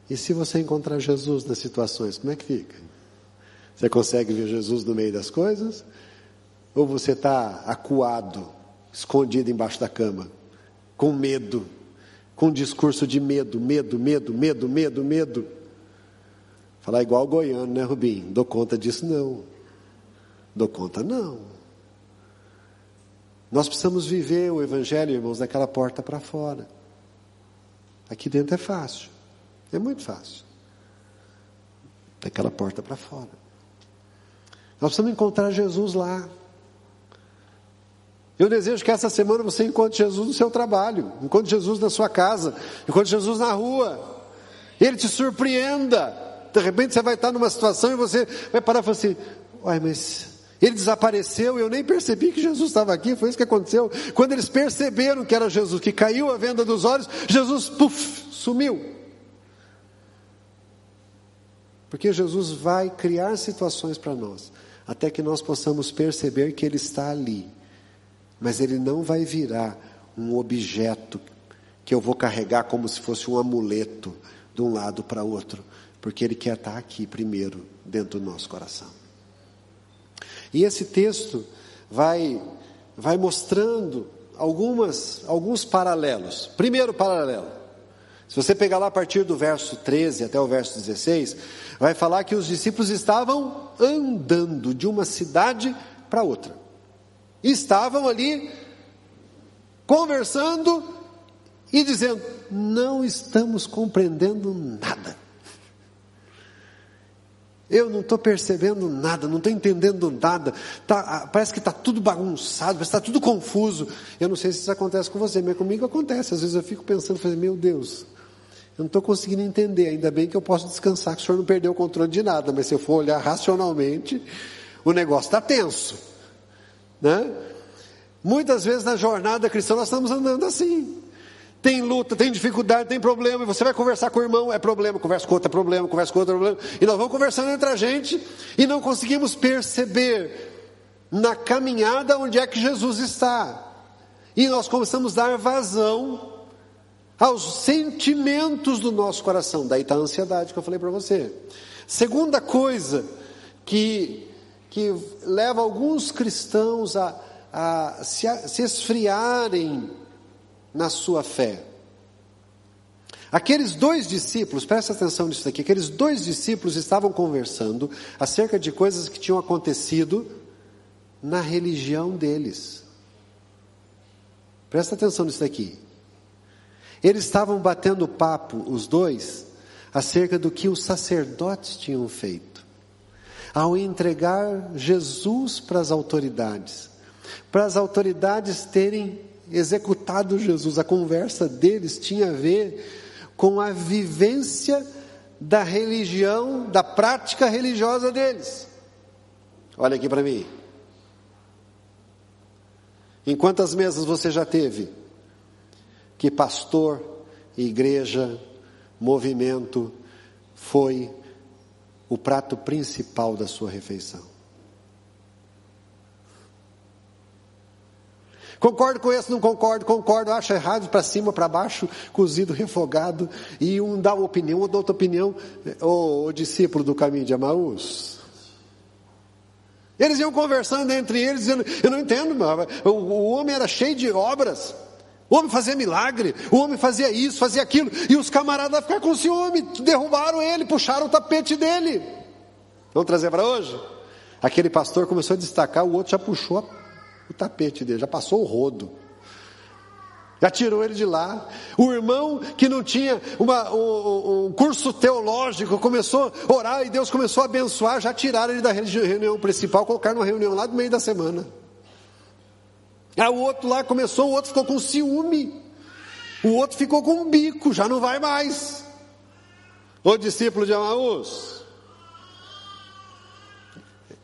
E 0.08 0.16
se 0.16 0.32
você 0.32 0.60
encontrar 0.60 0.98
Jesus 0.98 1.44
nas 1.44 1.58
situações, 1.58 2.18
como 2.18 2.32
é 2.32 2.36
que 2.36 2.44
fica? 2.44 2.76
Você 3.74 3.88
consegue 3.88 4.32
ver 4.32 4.46
Jesus 4.46 4.84
no 4.84 4.94
meio 4.94 5.12
das 5.12 5.30
coisas? 5.30 5.84
Ou 6.74 6.86
você 6.86 7.12
está 7.12 7.62
acuado, 7.66 8.46
escondido 8.94 9.50
embaixo 9.50 9.80
da 9.80 9.88
cama, 9.88 10.30
com 10.96 11.12
medo, 11.12 11.66
com 12.36 12.46
um 12.46 12.52
discurso 12.52 13.06
de 13.06 13.18
medo, 13.18 13.60
medo, 13.60 13.98
medo, 13.98 14.32
medo, 14.32 14.68
medo, 14.68 15.04
medo? 15.04 15.46
Falar 16.80 17.02
igual 17.02 17.26
goiano, 17.26 17.66
né, 17.66 17.82
Rubim? 17.82 18.30
Dou 18.30 18.44
conta 18.44 18.78
disso 18.78 19.04
não. 19.04 19.42
Dou 20.54 20.68
conta 20.68 21.02
não. 21.02 21.40
Nós 23.50 23.66
precisamos 23.66 24.06
viver 24.06 24.52
o 24.52 24.62
Evangelho, 24.62 25.12
irmãos, 25.12 25.38
daquela 25.38 25.66
porta 25.66 26.02
para 26.02 26.20
fora. 26.20 26.68
Aqui 28.08 28.28
dentro 28.28 28.54
é 28.54 28.58
fácil, 28.58 29.08
é 29.72 29.78
muito 29.78 30.02
fácil. 30.02 30.44
Daquela 32.20 32.50
porta 32.50 32.82
para 32.82 32.96
fora. 32.96 33.30
Nós 34.80 34.90
precisamos 34.90 35.12
encontrar 35.12 35.50
Jesus 35.50 35.94
lá. 35.94 36.28
Eu 38.38 38.48
desejo 38.48 38.84
que 38.84 38.90
essa 38.90 39.08
semana 39.08 39.44
você 39.44 39.64
encontre 39.64 39.98
Jesus 39.98 40.26
no 40.26 40.32
seu 40.32 40.50
trabalho, 40.50 41.12
encontre 41.22 41.50
Jesus 41.50 41.78
na 41.78 41.88
sua 41.88 42.08
casa, 42.08 42.54
encontre 42.88 43.08
Jesus 43.08 43.38
na 43.38 43.52
rua. 43.52 44.22
Ele 44.80 44.96
te 44.96 45.08
surpreenda. 45.08 46.12
De 46.52 46.60
repente 46.60 46.94
você 46.94 47.02
vai 47.02 47.14
estar 47.14 47.30
numa 47.30 47.48
situação 47.48 47.92
e 47.92 47.96
você 47.96 48.26
vai 48.52 48.60
parar 48.60 48.80
e 48.80 48.82
falar 48.82 48.92
assim: 48.92 49.16
Uai, 49.62 49.78
mas 49.78 50.34
ele 50.60 50.74
desapareceu 50.74 51.58
e 51.58 51.62
eu 51.62 51.70
nem 51.70 51.84
percebi 51.84 52.32
que 52.32 52.42
Jesus 52.42 52.70
estava 52.70 52.92
aqui. 52.92 53.14
Foi 53.14 53.28
isso 53.28 53.38
que 53.38 53.44
aconteceu. 53.44 53.90
Quando 54.14 54.32
eles 54.32 54.48
perceberam 54.48 55.24
que 55.24 55.34
era 55.34 55.48
Jesus, 55.48 55.80
que 55.80 55.92
caiu 55.92 56.30
a 56.30 56.36
venda 56.36 56.64
dos 56.64 56.84
olhos, 56.84 57.08
Jesus, 57.28 57.68
puf, 57.68 58.32
sumiu. 58.32 58.94
Porque 61.88 62.12
Jesus 62.12 62.50
vai 62.50 62.90
criar 62.90 63.36
situações 63.36 63.96
para 63.96 64.12
nós, 64.12 64.50
até 64.84 65.08
que 65.08 65.22
nós 65.22 65.40
possamos 65.40 65.92
perceber 65.92 66.52
que 66.52 66.66
Ele 66.66 66.76
está 66.76 67.10
ali 67.10 67.48
mas 68.44 68.60
ele 68.60 68.78
não 68.78 69.02
vai 69.02 69.24
virar 69.24 69.74
um 70.18 70.36
objeto 70.36 71.18
que 71.82 71.94
eu 71.94 72.00
vou 72.00 72.14
carregar 72.14 72.64
como 72.64 72.86
se 72.86 73.00
fosse 73.00 73.30
um 73.30 73.38
amuleto 73.38 74.14
de 74.54 74.60
um 74.60 74.70
lado 74.70 75.02
para 75.02 75.24
outro, 75.24 75.64
porque 75.98 76.22
ele 76.22 76.34
quer 76.34 76.56
estar 76.56 76.76
aqui 76.76 77.06
primeiro, 77.06 77.64
dentro 77.86 78.20
do 78.20 78.30
nosso 78.30 78.46
coração. 78.46 78.88
E 80.52 80.62
esse 80.62 80.84
texto 80.84 81.42
vai, 81.90 82.38
vai 82.94 83.16
mostrando 83.16 84.08
algumas, 84.36 85.22
alguns 85.26 85.64
paralelos. 85.64 86.46
Primeiro 86.54 86.92
paralelo. 86.92 87.48
Se 88.28 88.36
você 88.36 88.54
pegar 88.54 88.76
lá 88.76 88.88
a 88.88 88.90
partir 88.90 89.24
do 89.24 89.38
verso 89.38 89.76
13 89.76 90.22
até 90.22 90.38
o 90.38 90.46
verso 90.46 90.78
16, 90.78 91.34
vai 91.80 91.94
falar 91.94 92.24
que 92.24 92.34
os 92.34 92.46
discípulos 92.46 92.90
estavam 92.90 93.70
andando 93.80 94.74
de 94.74 94.86
uma 94.86 95.06
cidade 95.06 95.74
para 96.10 96.22
outra 96.22 96.63
estavam 97.50 98.08
ali 98.08 98.50
conversando 99.86 100.82
e 101.72 101.84
dizendo: 101.84 102.22
não 102.50 103.04
estamos 103.04 103.66
compreendendo 103.66 104.54
nada. 104.54 105.24
Eu 107.68 107.88
não 107.88 108.00
estou 108.00 108.18
percebendo 108.18 108.88
nada, 108.88 109.26
não 109.26 109.38
estou 109.38 109.50
entendendo 109.50 110.10
nada. 110.10 110.52
Tá, 110.86 111.28
parece 111.32 111.52
que 111.52 111.58
está 111.58 111.72
tudo 111.72 112.00
bagunçado, 112.00 112.74
parece 112.74 112.90
que 112.90 112.96
está 112.96 113.00
tudo 113.00 113.20
confuso. 113.20 113.88
Eu 114.20 114.28
não 114.28 114.36
sei 114.36 114.52
se 114.52 114.60
isso 114.60 114.70
acontece 114.70 115.10
com 115.10 115.18
você, 115.18 115.42
mas 115.42 115.56
comigo 115.56 115.84
acontece. 115.84 116.34
Às 116.34 116.42
vezes 116.42 116.54
eu 116.54 116.62
fico 116.62 116.84
pensando, 116.84 117.18
meu 117.36 117.56
Deus, 117.56 118.06
eu 118.78 118.82
não 118.82 118.86
estou 118.86 119.02
conseguindo 119.02 119.42
entender. 119.42 119.88
Ainda 119.88 120.10
bem 120.10 120.28
que 120.28 120.36
eu 120.36 120.42
posso 120.42 120.68
descansar, 120.68 121.16
que 121.16 121.22
o 121.22 121.26
senhor 121.26 121.38
não 121.38 121.44
perdeu 121.44 121.72
o 121.72 121.74
controle 121.74 122.10
de 122.10 122.22
nada. 122.22 122.52
Mas 122.52 122.66
se 122.66 122.74
eu 122.74 122.78
for 122.78 122.96
olhar 122.96 123.18
racionalmente, 123.18 124.22
o 124.84 124.92
negócio 124.92 125.28
está 125.28 125.40
tenso. 125.40 126.13
Né? 127.04 127.30
Muitas 128.22 128.64
vezes 128.64 128.82
na 128.82 128.96
jornada 128.96 129.50
cristã 129.50 129.76
nós 129.76 129.88
estamos 129.88 130.10
andando 130.10 130.42
assim. 130.46 131.02
Tem 131.60 131.82
luta, 131.82 132.16
tem 132.16 132.32
dificuldade, 132.32 132.88
tem 132.88 132.98
problema, 132.98 133.44
e 133.44 133.46
você 133.46 133.62
vai 133.62 133.74
conversar 133.74 134.08
com 134.08 134.20
o 134.20 134.22
irmão, 134.22 134.50
é 134.50 134.58
problema, 134.58 134.98
conversa 134.98 135.26
com 135.26 135.34
outro, 135.34 135.48
é 135.48 135.50
problema, 135.50 135.86
conversa 135.86 136.12
com 136.12 136.20
outro, 136.20 136.34
é 136.34 136.38
problema, 136.38 136.58
e 136.80 136.86
nós 136.86 136.96
vamos 136.96 137.12
conversando 137.12 137.50
entre 137.50 137.68
a 137.68 137.76
gente 137.76 138.18
e 138.56 138.66
não 138.66 138.80
conseguimos 138.80 139.34
perceber 139.34 140.50
na 141.10 141.36
caminhada 141.36 142.18
onde 142.18 142.38
é 142.38 142.46
que 142.46 142.58
Jesus 142.58 142.98
está. 142.98 143.72
E 144.34 144.48
nós 144.48 144.66
começamos 144.66 145.16
a 145.18 145.28
dar 145.28 145.36
vazão 145.36 146.32
aos 147.18 147.64
sentimentos 147.64 148.80
do 148.80 148.90
nosso 148.90 149.22
coração. 149.22 149.66
Daí 149.66 149.82
está 149.82 149.94
a 149.94 149.98
ansiedade 149.98 150.54
que 150.54 150.58
eu 150.58 150.62
falei 150.62 150.80
para 150.80 150.90
você. 150.90 151.30
Segunda 151.86 152.40
coisa 152.40 153.04
que 153.64 154.33
que 154.74 154.92
leva 155.22 155.60
alguns 155.60 156.10
cristãos 156.10 156.96
a, 156.96 157.16
a, 157.52 158.02
se, 158.02 158.26
a 158.26 158.48
se 158.48 158.60
esfriarem 158.60 159.88
na 160.74 160.90
sua 160.90 161.22
fé. 161.22 161.64
Aqueles 163.30 163.76
dois 163.76 164.08
discípulos, 164.08 164.64
presta 164.64 164.92
atenção 164.92 165.28
nisso 165.28 165.44
daqui, 165.44 165.60
aqueles 165.60 165.88
dois 165.88 166.24
discípulos 166.24 166.74
estavam 166.74 167.12
conversando 167.12 167.88
acerca 168.18 168.58
de 168.58 168.72
coisas 168.72 169.08
que 169.08 169.20
tinham 169.20 169.38
acontecido 169.38 170.26
na 171.22 171.40
religião 171.40 172.16
deles. 172.16 172.82
Presta 174.68 174.96
atenção 174.96 175.24
nisso 175.24 175.38
daqui. 175.38 175.78
Eles 177.00 177.26
estavam 177.26 177.60
batendo 177.60 178.08
papo, 178.08 178.56
os 178.66 178.88
dois, 178.88 179.46
acerca 179.92 180.36
do 180.36 180.50
que 180.50 180.68
os 180.68 180.82
sacerdotes 180.82 181.76
tinham 181.76 182.08
feito 182.08 182.53
ao 183.54 183.76
entregar 183.76 184.72
Jesus 184.74 185.60
para 185.60 185.78
as 185.78 185.92
autoridades, 185.92 186.90
para 187.52 187.64
as 187.64 187.76
autoridades 187.76 188.64
terem 188.64 189.20
executado 189.50 190.38
Jesus. 190.38 190.78
A 190.78 190.84
conversa 190.84 191.48
deles 191.48 191.98
tinha 191.98 192.30
a 192.30 192.32
ver 192.32 193.32
com 193.36 193.60
a 193.60 193.70
vivência 193.70 194.84
da 195.40 195.62
religião, 195.62 196.68
da 196.70 196.82
prática 196.82 197.46
religiosa 197.46 198.10
deles. 198.10 198.66
Olha 199.76 199.96
aqui 199.96 200.08
para 200.08 200.22
mim. 200.22 200.46
Em 203.26 203.36
quantas 203.36 203.74
mesas 203.74 204.04
você 204.04 204.30
já 204.30 204.44
teve 204.44 204.90
que 206.18 206.30
pastor, 206.30 207.02
igreja, 207.56 208.40
movimento 209.00 209.92
foi 210.54 211.10
o 212.08 212.18
prato 212.18 212.56
principal 212.56 213.36
da 213.36 213.46
sua 213.46 213.70
refeição. 213.70 214.34
Concordo 218.64 218.98
com 218.98 219.12
esse, 219.12 219.30
não 219.30 219.40
concordo, 219.40 219.84
concordo, 219.84 220.32
acho 220.32 220.54
errado, 220.54 220.88
para 220.88 221.02
cima, 221.02 221.32
para 221.34 221.46
baixo, 221.46 221.86
cozido, 222.14 222.54
refogado, 222.54 223.28
e 223.60 223.78
um 223.78 224.00
dá 224.00 224.14
uma 224.14 224.24
opinião, 224.24 224.58
outro 224.58 224.72
dá 224.72 224.78
outra 224.78 224.94
opinião, 224.94 225.34
o, 225.82 226.26
o 226.26 226.32
discípulo 226.32 226.82
do 226.82 226.94
caminho 226.94 227.26
de 227.26 227.34
Amaús. 227.34 228.20
Eles 229.98 230.18
iam 230.18 230.32
conversando 230.32 230.90
entre 230.92 231.20
eles, 231.20 231.40
dizendo, 231.40 231.62
eu 231.82 231.90
não 231.90 231.98
entendo, 231.98 232.34
o, 232.86 232.88
o 232.88 233.30
homem 233.32 233.54
era 233.54 233.68
cheio 233.68 233.94
de 233.94 234.10
obras, 234.10 234.74
o 235.28 235.36
homem 235.36 235.50
fazia 235.50 235.74
milagre, 235.74 236.34
o 236.50 236.56
homem 236.56 236.76
fazia 236.76 237.10
isso, 237.10 237.38
fazia 237.38 237.62
aquilo, 237.62 237.90
e 238.08 238.16
os 238.16 238.30
camaradas 238.30 238.80
ficaram 238.80 239.00
com 239.00 239.14
ciúme, 239.14 239.62
derrubaram 239.80 240.40
ele, 240.40 240.64
puxaram 240.64 241.06
o 241.06 241.08
tapete 241.08 241.56
dele. 241.56 242.02
Vamos 242.92 243.06
trazer 243.06 243.30
para 243.30 243.44
hoje? 243.44 243.78
Aquele 244.40 244.68
pastor 244.68 245.06
começou 245.06 245.34
a 245.34 245.38
destacar, 245.38 245.84
o 245.84 245.92
outro 245.92 246.12
já 246.12 246.18
puxou 246.18 246.68
o 247.28 247.34
tapete 247.34 247.84
dele, 247.84 247.98
já 247.98 248.06
passou 248.06 248.42
o 248.42 248.44
rodo. 248.44 248.90
Já 250.40 250.50
tirou 250.50 250.84
ele 250.84 250.92
de 250.92 251.06
lá. 251.06 251.48
O 251.78 251.90
irmão 251.90 252.38
que 252.38 252.68
não 252.68 252.82
tinha 252.82 253.18
uma, 253.38 253.72
um, 253.72 254.46
um, 254.46 254.52
curso 254.52 254.92
teológico 254.92 255.78
começou 255.78 256.30
a 256.46 256.52
orar 256.52 256.86
e 256.86 256.90
Deus 256.90 257.10
começou 257.10 257.42
a 257.42 257.46
abençoar. 257.46 257.98
Já 257.98 258.12
tiraram 258.12 258.52
ele 258.52 258.60
da 258.60 258.70
reunião 258.70 259.38
principal, 259.38 259.86
colocaram 259.86 260.18
uma 260.18 260.26
reunião 260.26 260.52
lá 260.54 260.66
no 260.66 260.74
meio 260.74 260.90
da 260.90 261.00
semana. 261.00 261.46
Aí 263.16 263.28
o 263.28 263.36
outro 263.36 263.68
lá 263.68 263.84
começou, 263.84 264.30
o 264.30 264.32
outro 264.32 264.48
ficou 264.48 264.64
com 264.64 264.78
ciúme. 264.78 265.62
O 266.42 266.50
outro 266.56 266.76
ficou 266.76 267.02
com 267.02 267.22
um 267.22 267.30
bico, 267.30 267.72
já 267.72 267.88
não 267.88 268.00
vai 268.00 268.18
mais. 268.18 268.84
O 270.02 270.16
discípulo 270.16 270.66
de 270.66 270.74
Amaús. 270.74 271.62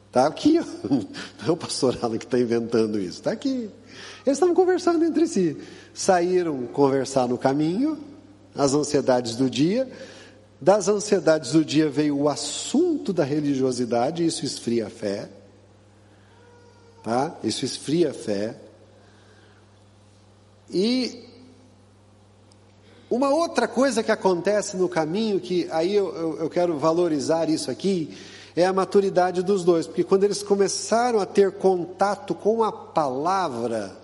Está 0.06 0.26
aqui, 0.26 0.58
não 0.58 1.06
é 1.46 1.50
o 1.50 1.56
pastor 1.56 1.96
Alan 2.02 2.18
que 2.18 2.24
está 2.24 2.38
inventando 2.38 2.98
isso, 2.98 3.20
está 3.20 3.30
aqui. 3.30 3.70
Eles 4.26 4.36
estavam 4.36 4.54
conversando 4.54 5.04
entre 5.04 5.26
si. 5.26 5.56
Saíram 5.94 6.66
conversar 6.66 7.28
no 7.28 7.38
caminho, 7.38 7.96
as 8.54 8.74
ansiedades 8.74 9.36
do 9.36 9.48
dia. 9.48 9.90
Das 10.60 10.88
ansiedades 10.88 11.52
do 11.52 11.64
dia 11.64 11.88
veio 11.88 12.18
o 12.18 12.28
assunto 12.28 13.12
da 13.12 13.24
religiosidade, 13.24 14.26
isso 14.26 14.44
esfria 14.44 14.88
a 14.88 14.90
fé. 14.90 15.30
Tá? 17.02 17.34
Isso 17.42 17.64
esfria 17.64 18.10
a 18.10 18.14
fé. 18.14 18.56
E 20.72 21.28
uma 23.10 23.28
outra 23.28 23.66
coisa 23.66 24.02
que 24.02 24.12
acontece 24.12 24.76
no 24.76 24.88
caminho, 24.88 25.40
que 25.40 25.68
aí 25.72 25.94
eu, 25.94 26.14
eu, 26.14 26.38
eu 26.38 26.50
quero 26.50 26.78
valorizar 26.78 27.50
isso 27.50 27.70
aqui, 27.70 28.16
é 28.54 28.64
a 28.64 28.72
maturidade 28.72 29.42
dos 29.42 29.64
dois, 29.64 29.86
porque 29.86 30.04
quando 30.04 30.24
eles 30.24 30.42
começaram 30.42 31.20
a 31.20 31.26
ter 31.26 31.52
contato 31.52 32.34
com 32.34 32.62
a 32.62 32.70
palavra, 32.70 33.99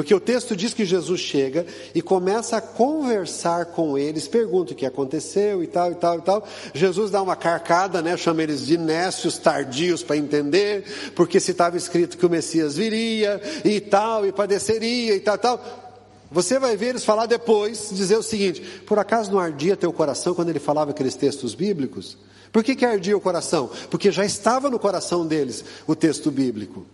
porque 0.00 0.14
o 0.14 0.18
texto 0.18 0.56
diz 0.56 0.72
que 0.72 0.86
Jesus 0.86 1.20
chega 1.20 1.66
e 1.94 2.00
começa 2.00 2.56
a 2.56 2.60
conversar 2.62 3.66
com 3.66 3.98
eles, 3.98 4.26
pergunta 4.26 4.72
o 4.72 4.74
que 4.74 4.86
aconteceu 4.86 5.62
e 5.62 5.66
tal, 5.66 5.92
e 5.92 5.94
tal, 5.94 6.18
e 6.18 6.22
tal. 6.22 6.48
Jesus 6.72 7.10
dá 7.10 7.20
uma 7.20 7.36
carcada, 7.36 8.00
né? 8.00 8.16
chama 8.16 8.42
eles 8.42 8.64
de 8.64 8.78
nécios 8.78 9.36
tardios 9.36 10.02
para 10.02 10.16
entender, 10.16 11.12
porque 11.14 11.38
se 11.38 11.50
estava 11.50 11.76
escrito 11.76 12.16
que 12.16 12.24
o 12.24 12.30
Messias 12.30 12.76
viria 12.76 13.42
e 13.62 13.78
tal, 13.78 14.26
e 14.26 14.32
padeceria 14.32 15.14
e 15.14 15.20
tal, 15.20 15.36
tal. 15.36 15.62
Você 16.32 16.58
vai 16.58 16.78
ver 16.78 16.86
eles 16.86 17.04
falar 17.04 17.26
depois, 17.26 17.90
dizer 17.92 18.16
o 18.16 18.22
seguinte: 18.22 18.62
por 18.86 18.98
acaso 18.98 19.30
não 19.30 19.38
ardia 19.38 19.76
teu 19.76 19.92
coração 19.92 20.34
quando 20.34 20.48
ele 20.48 20.58
falava 20.58 20.92
aqueles 20.92 21.14
textos 21.14 21.54
bíblicos? 21.54 22.16
Por 22.50 22.64
que, 22.64 22.74
que 22.74 22.86
ardia 22.86 23.14
o 23.14 23.20
coração? 23.20 23.68
Porque 23.90 24.10
já 24.10 24.24
estava 24.24 24.70
no 24.70 24.78
coração 24.78 25.26
deles 25.26 25.62
o 25.86 25.94
texto 25.94 26.30
bíblico. 26.30 26.86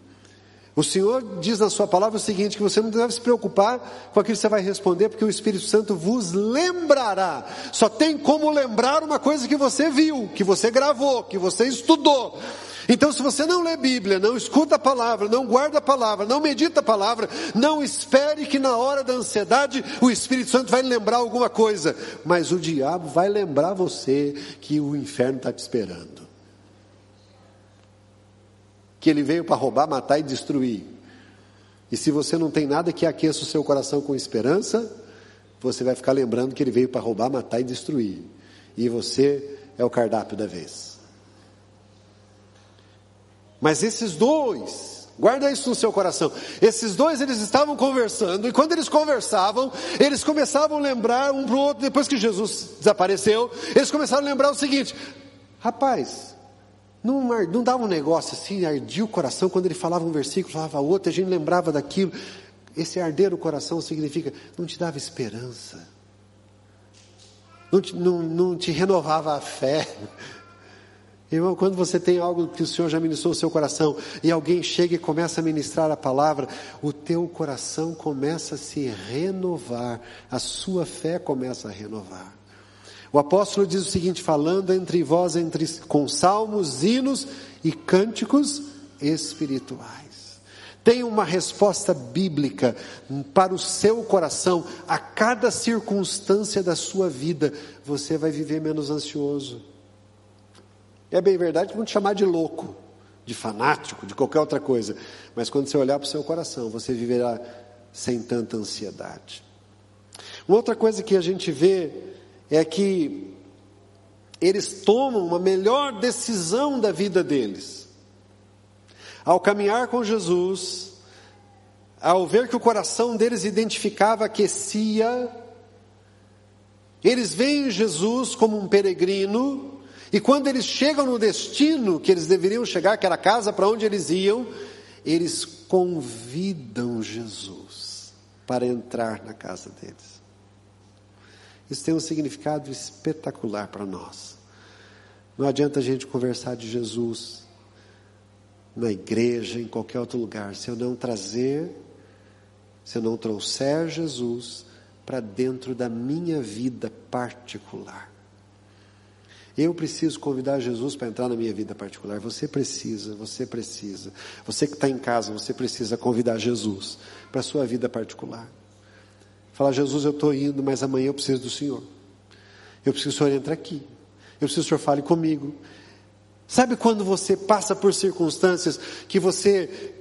O 0.76 0.84
Senhor 0.84 1.24
diz 1.40 1.58
na 1.58 1.70
Sua 1.70 1.86
palavra 1.86 2.18
o 2.18 2.20
seguinte: 2.20 2.58
que 2.58 2.62
você 2.62 2.82
não 2.82 2.90
deve 2.90 3.14
se 3.14 3.20
preocupar 3.20 3.78
com 4.12 4.20
aquilo 4.20 4.36
que 4.36 4.40
você 4.40 4.48
vai 4.48 4.60
responder, 4.60 5.08
porque 5.08 5.24
o 5.24 5.28
Espírito 5.28 5.64
Santo 5.64 5.96
vos 5.96 6.32
lembrará. 6.32 7.46
Só 7.72 7.88
tem 7.88 8.18
como 8.18 8.50
lembrar 8.50 9.02
uma 9.02 9.18
coisa 9.18 9.48
que 9.48 9.56
você 9.56 9.88
viu, 9.88 10.28
que 10.34 10.44
você 10.44 10.70
gravou, 10.70 11.24
que 11.24 11.38
você 11.38 11.66
estudou. 11.66 12.38
Então, 12.88 13.10
se 13.10 13.22
você 13.22 13.46
não 13.46 13.62
lê 13.62 13.76
Bíblia, 13.76 14.18
não 14.18 14.36
escuta 14.36 14.76
a 14.76 14.78
palavra, 14.78 15.28
não 15.28 15.46
guarda 15.46 15.78
a 15.78 15.80
palavra, 15.80 16.26
não 16.26 16.40
medita 16.40 16.80
a 16.80 16.82
palavra, 16.82 17.28
não 17.54 17.82
espere 17.82 18.44
que 18.44 18.58
na 18.58 18.76
hora 18.76 19.02
da 19.02 19.14
ansiedade 19.14 19.82
o 20.02 20.10
Espírito 20.10 20.50
Santo 20.50 20.70
vai 20.70 20.82
lembrar 20.82 21.16
alguma 21.16 21.48
coisa, 21.48 21.96
mas 22.22 22.52
o 22.52 22.60
diabo 22.60 23.08
vai 23.08 23.30
lembrar 23.30 23.72
você 23.72 24.34
que 24.60 24.78
o 24.78 24.94
inferno 24.94 25.38
está 25.38 25.50
te 25.50 25.58
esperando 25.58 26.25
que 29.06 29.10
ele 29.10 29.22
veio 29.22 29.44
para 29.44 29.54
roubar, 29.54 29.88
matar 29.88 30.18
e 30.18 30.22
destruir. 30.24 30.84
E 31.92 31.96
se 31.96 32.10
você 32.10 32.36
não 32.36 32.50
tem 32.50 32.66
nada 32.66 32.92
que 32.92 33.06
aqueça 33.06 33.42
o 33.42 33.44
seu 33.44 33.62
coração 33.62 34.00
com 34.00 34.16
esperança, 34.16 34.90
você 35.60 35.84
vai 35.84 35.94
ficar 35.94 36.10
lembrando 36.10 36.56
que 36.56 36.60
ele 36.60 36.72
veio 36.72 36.88
para 36.88 37.00
roubar, 37.00 37.30
matar 37.30 37.60
e 37.60 37.62
destruir. 37.62 38.20
E 38.76 38.88
você 38.88 39.60
é 39.78 39.84
o 39.84 39.88
cardápio 39.88 40.36
da 40.36 40.44
vez. 40.44 40.98
Mas 43.60 43.84
esses 43.84 44.14
dois, 44.16 45.06
guarda 45.16 45.52
isso 45.52 45.68
no 45.68 45.76
seu 45.76 45.92
coração. 45.92 46.32
Esses 46.60 46.96
dois 46.96 47.20
eles 47.20 47.38
estavam 47.38 47.76
conversando 47.76 48.48
e 48.48 48.52
quando 48.52 48.72
eles 48.72 48.88
conversavam, 48.88 49.70
eles 50.00 50.24
começavam 50.24 50.78
a 50.78 50.80
lembrar 50.80 51.32
um 51.32 51.44
para 51.46 51.54
o 51.54 51.58
outro 51.60 51.80
depois 51.80 52.08
que 52.08 52.16
Jesus 52.16 52.70
desapareceu, 52.80 53.52
eles 53.72 53.88
começaram 53.88 54.24
a 54.24 54.28
lembrar 54.28 54.50
o 54.50 54.54
seguinte: 54.56 54.96
rapaz, 55.60 56.35
não, 57.06 57.46
não 57.46 57.62
dava 57.62 57.84
um 57.84 57.86
negócio 57.86 58.34
assim, 58.34 58.64
ardia 58.64 59.04
o 59.04 59.08
coração 59.08 59.48
quando 59.48 59.66
ele 59.66 59.74
falava 59.74 60.04
um 60.04 60.10
versículo, 60.10 60.52
falava 60.52 60.80
outro, 60.80 61.08
a 61.08 61.12
gente 61.12 61.28
lembrava 61.28 61.70
daquilo. 61.70 62.10
Esse 62.76 62.98
arder 62.98 63.32
o 63.32 63.38
coração 63.38 63.80
significa, 63.80 64.32
não 64.58 64.66
te 64.66 64.76
dava 64.76 64.98
esperança, 64.98 65.88
não 67.70 67.80
te, 67.80 67.94
não, 67.94 68.22
não 68.22 68.56
te 68.56 68.72
renovava 68.72 69.36
a 69.36 69.40
fé. 69.40 69.86
Irmão, 71.30 71.56
quando 71.56 71.76
você 71.76 71.98
tem 71.98 72.18
algo 72.18 72.48
que 72.48 72.62
o 72.62 72.66
Senhor 72.66 72.88
já 72.88 73.00
ministrou 73.00 73.30
no 73.30 73.34
seu 73.34 73.50
coração 73.50 73.96
e 74.22 74.30
alguém 74.30 74.62
chega 74.62 74.94
e 74.94 74.98
começa 74.98 75.40
a 75.40 75.44
ministrar 75.44 75.90
a 75.90 75.96
palavra, 75.96 76.48
o 76.82 76.92
teu 76.92 77.26
coração 77.28 77.94
começa 77.94 78.56
a 78.56 78.58
se 78.58 78.86
renovar, 78.86 80.00
a 80.30 80.38
sua 80.38 80.86
fé 80.86 81.18
começa 81.18 81.68
a 81.68 81.72
renovar. 81.72 82.35
O 83.12 83.18
apóstolo 83.18 83.66
diz 83.66 83.82
o 83.82 83.90
seguinte: 83.90 84.22
falando 84.22 84.72
entre 84.72 85.02
vós 85.02 85.36
entre, 85.36 85.66
com 85.88 86.08
salmos, 86.08 86.82
hinos 86.82 87.26
e 87.62 87.72
cânticos 87.72 88.62
espirituais. 89.00 90.06
Tem 90.82 91.02
uma 91.02 91.24
resposta 91.24 91.92
bíblica 91.92 92.76
para 93.34 93.52
o 93.52 93.58
seu 93.58 94.04
coração, 94.04 94.64
a 94.86 94.98
cada 94.98 95.50
circunstância 95.50 96.62
da 96.62 96.76
sua 96.76 97.08
vida, 97.08 97.52
você 97.84 98.16
vai 98.16 98.30
viver 98.30 98.60
menos 98.60 98.88
ansioso. 98.88 99.64
É 101.10 101.20
bem 101.20 101.36
verdade 101.36 101.70
que 101.70 101.76
vão 101.76 101.84
te 101.84 101.90
chamar 101.90 102.14
de 102.14 102.24
louco, 102.24 102.76
de 103.24 103.34
fanático, 103.34 104.06
de 104.06 104.14
qualquer 104.14 104.38
outra 104.38 104.60
coisa, 104.60 104.96
mas 105.34 105.50
quando 105.50 105.66
você 105.66 105.76
olhar 105.76 105.98
para 105.98 106.06
o 106.06 106.08
seu 106.08 106.22
coração, 106.22 106.70
você 106.70 106.92
viverá 106.92 107.40
sem 107.92 108.22
tanta 108.22 108.56
ansiedade. 108.56 109.42
Uma 110.46 110.58
outra 110.58 110.76
coisa 110.76 111.02
que 111.02 111.16
a 111.16 111.20
gente 111.20 111.50
vê 111.50 111.90
é 112.50 112.64
que 112.64 113.34
eles 114.40 114.82
tomam 114.82 115.26
uma 115.26 115.38
melhor 115.38 115.98
decisão 115.98 116.78
da 116.78 116.92
vida 116.92 117.24
deles. 117.24 117.88
Ao 119.24 119.40
caminhar 119.40 119.88
com 119.88 120.04
Jesus, 120.04 120.92
ao 122.00 122.26
ver 122.26 122.48
que 122.48 122.56
o 122.56 122.60
coração 122.60 123.16
deles 123.16 123.44
identificava, 123.44 124.26
aquecia, 124.26 125.30
eles 127.02 127.34
veem 127.34 127.70
Jesus 127.70 128.34
como 128.34 128.58
um 128.58 128.68
peregrino, 128.68 129.80
e 130.12 130.20
quando 130.20 130.46
eles 130.46 130.64
chegam 130.64 131.06
no 131.06 131.18
destino 131.18 131.98
que 131.98 132.12
eles 132.12 132.26
deveriam 132.26 132.64
chegar, 132.64 132.96
que 132.96 133.06
era 133.06 133.16
a 133.16 133.18
casa 133.18 133.52
para 133.52 133.68
onde 133.68 133.84
eles 133.84 134.10
iam, 134.10 134.46
eles 135.04 135.44
convidam 135.44 137.02
Jesus 137.02 138.12
para 138.46 138.64
entrar 138.64 139.24
na 139.24 139.34
casa 139.34 139.70
deles. 139.80 140.15
Isso 141.70 141.84
tem 141.84 141.94
um 141.94 142.00
significado 142.00 142.70
espetacular 142.70 143.68
para 143.68 143.84
nós. 143.84 144.36
Não 145.36 145.46
adianta 145.46 145.80
a 145.80 145.82
gente 145.82 146.06
conversar 146.06 146.56
de 146.56 146.68
Jesus 146.68 147.44
na 148.74 148.90
igreja, 148.90 149.58
em 149.58 149.66
qualquer 149.66 150.00
outro 150.00 150.18
lugar, 150.18 150.54
se 150.54 150.68
eu 150.68 150.76
não 150.76 150.94
trazer, 150.94 151.70
se 152.84 152.98
eu 152.98 153.02
não 153.02 153.16
trouxer 153.16 153.88
Jesus 153.88 154.66
para 155.04 155.20
dentro 155.20 155.74
da 155.74 155.88
minha 155.88 156.40
vida 156.42 156.92
particular. 157.10 158.12
Eu 159.56 159.72
preciso 159.72 160.20
convidar 160.20 160.60
Jesus 160.60 160.94
para 160.94 161.08
entrar 161.08 161.28
na 161.28 161.36
minha 161.36 161.52
vida 161.52 161.74
particular. 161.74 162.20
Você 162.20 162.46
precisa, 162.46 163.14
você 163.14 163.46
precisa. 163.46 164.12
Você 164.44 164.66
que 164.66 164.74
está 164.74 164.88
em 164.88 164.98
casa, 164.98 165.32
você 165.32 165.54
precisa 165.54 165.96
convidar 165.96 166.36
Jesus 166.36 166.98
para 167.32 167.40
a 167.40 167.44
sua 167.44 167.64
vida 167.64 167.88
particular. 167.88 168.46
Falar, 169.56 169.72
Jesus, 169.72 170.04
eu 170.04 170.10
estou 170.10 170.34
indo, 170.34 170.62
mas 170.62 170.82
amanhã 170.82 171.06
eu 171.06 171.14
preciso 171.14 171.40
do 171.40 171.48
Senhor. 171.48 171.82
Eu 172.84 172.92
preciso 172.92 173.16
que 173.16 173.22
o 173.22 173.26
Senhor 173.26 173.36
entre 173.38 173.54
aqui. 173.54 173.82
Eu 174.34 174.40
preciso 174.40 174.56
que 174.56 174.60
o 174.60 174.68
Senhor 174.68 174.78
fale 174.78 175.00
comigo. 175.00 175.54
Sabe 176.46 176.76
quando 176.76 177.02
você 177.02 177.38
passa 177.38 177.74
por 177.74 177.94
circunstâncias 177.94 178.78
que 179.08 179.18
você 179.18 179.94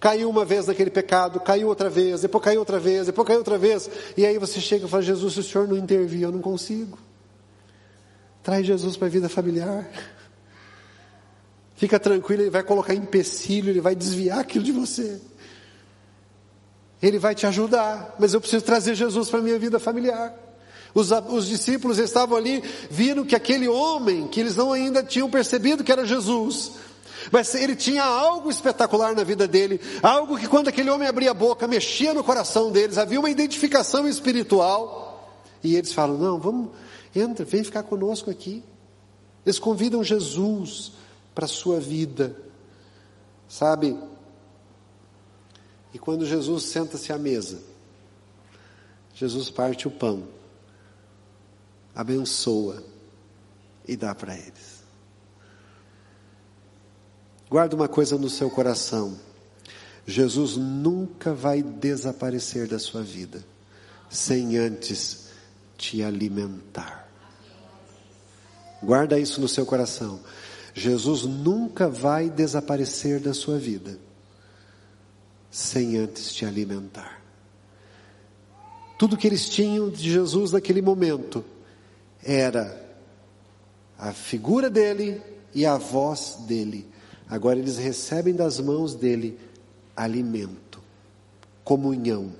caiu 0.00 0.30
uma 0.30 0.42
vez 0.42 0.68
naquele 0.68 0.88
pecado, 0.88 1.38
caiu 1.38 1.68
outra 1.68 1.90
vez, 1.90 2.22
depois 2.22 2.42
caiu 2.42 2.60
outra 2.60 2.80
vez, 2.80 3.04
depois 3.04 3.28
caiu 3.28 3.40
outra 3.40 3.58
vez, 3.58 3.90
e 4.16 4.24
aí 4.24 4.38
você 4.38 4.58
chega 4.58 4.86
e 4.86 4.88
fala: 4.88 5.02
Jesus, 5.02 5.34
se 5.34 5.40
o 5.40 5.42
Senhor 5.42 5.68
não 5.68 5.76
intervir, 5.76 6.22
eu 6.22 6.32
não 6.32 6.40
consigo. 6.40 6.98
Traz 8.42 8.66
Jesus 8.66 8.96
para 8.96 9.08
a 9.08 9.10
vida 9.10 9.28
familiar. 9.28 9.86
Fica 11.76 12.00
tranquilo, 12.00 12.44
ele 12.44 12.50
vai 12.50 12.62
colocar 12.62 12.94
empecilho, 12.94 13.68
ele 13.68 13.82
vai 13.82 13.94
desviar 13.94 14.38
aquilo 14.38 14.64
de 14.64 14.72
você. 14.72 15.20
Ele 17.06 17.18
vai 17.18 17.34
te 17.34 17.46
ajudar, 17.46 18.16
mas 18.18 18.32
eu 18.32 18.40
preciso 18.40 18.64
trazer 18.64 18.94
Jesus 18.94 19.28
para 19.28 19.38
a 19.38 19.42
minha 19.42 19.58
vida 19.58 19.78
familiar. 19.78 20.34
Os, 20.94 21.10
os, 21.10 21.46
discípulos 21.46 21.98
estavam 21.98 22.34
ali, 22.34 22.64
viram 22.90 23.26
que 23.26 23.36
aquele 23.36 23.68
homem, 23.68 24.26
que 24.26 24.40
eles 24.40 24.56
não 24.56 24.72
ainda 24.72 25.02
tinham 25.02 25.28
percebido 25.28 25.84
que 25.84 25.92
era 25.92 26.06
Jesus, 26.06 26.72
Mas 27.30 27.54
ele 27.54 27.76
tinha 27.76 28.02
algo 28.02 28.48
espetacular 28.50 29.14
na 29.14 29.22
vida 29.22 29.46
dele, 29.46 29.78
algo 30.02 30.38
que 30.38 30.48
quando 30.48 30.68
aquele 30.68 30.88
homem 30.88 31.06
abria 31.06 31.32
a 31.32 31.34
boca, 31.34 31.68
mexia 31.68 32.14
no 32.14 32.24
coração 32.24 32.70
deles, 32.72 32.96
havia 32.96 33.20
uma 33.20 33.28
identificação 33.28 34.08
espiritual. 34.08 35.30
E 35.62 35.76
eles 35.76 35.92
falam: 35.92 36.16
Não, 36.16 36.38
vamos, 36.38 36.70
entra, 37.14 37.44
vem 37.44 37.62
ficar 37.62 37.82
conosco 37.82 38.30
aqui. 38.30 38.64
Eles 39.44 39.58
convidam 39.58 40.02
Jesus 40.02 40.92
para 41.34 41.44
a 41.44 41.48
sua 41.48 41.80
vida, 41.80 42.34
sabe? 43.46 43.94
E 45.94 45.98
quando 45.98 46.26
Jesus 46.26 46.64
senta-se 46.64 47.12
à 47.12 47.18
mesa, 47.18 47.62
Jesus 49.14 49.48
parte 49.48 49.86
o 49.86 49.90
pão, 49.92 50.26
abençoa 51.94 52.82
e 53.86 53.96
dá 53.96 54.12
para 54.12 54.36
eles. 54.36 54.82
Guarda 57.48 57.76
uma 57.76 57.86
coisa 57.86 58.18
no 58.18 58.28
seu 58.28 58.50
coração: 58.50 59.16
Jesus 60.04 60.56
nunca 60.56 61.32
vai 61.32 61.62
desaparecer 61.62 62.66
da 62.66 62.80
sua 62.80 63.02
vida 63.02 63.44
sem 64.10 64.58
antes 64.58 65.28
te 65.78 66.02
alimentar. 66.02 67.08
Guarda 68.82 69.16
isso 69.18 69.40
no 69.40 69.48
seu 69.48 69.64
coração. 69.64 70.18
Jesus 70.74 71.22
nunca 71.22 71.88
vai 71.88 72.28
desaparecer 72.28 73.20
da 73.20 73.32
sua 73.32 73.58
vida 73.58 73.96
sem 75.54 75.96
antes 75.98 76.34
te 76.34 76.44
alimentar. 76.44 77.22
Tudo 78.98 79.16
que 79.16 79.24
eles 79.24 79.48
tinham 79.48 79.88
de 79.88 80.10
Jesus 80.10 80.50
naquele 80.50 80.82
momento 80.82 81.44
era 82.20 82.84
a 83.96 84.12
figura 84.12 84.68
dele 84.68 85.22
e 85.54 85.64
a 85.64 85.76
voz 85.76 86.38
dele. 86.40 86.88
Agora 87.30 87.56
eles 87.56 87.78
recebem 87.78 88.34
das 88.34 88.58
mãos 88.58 88.96
dele 88.96 89.38
alimento, 89.94 90.82
comunhão, 91.62 92.32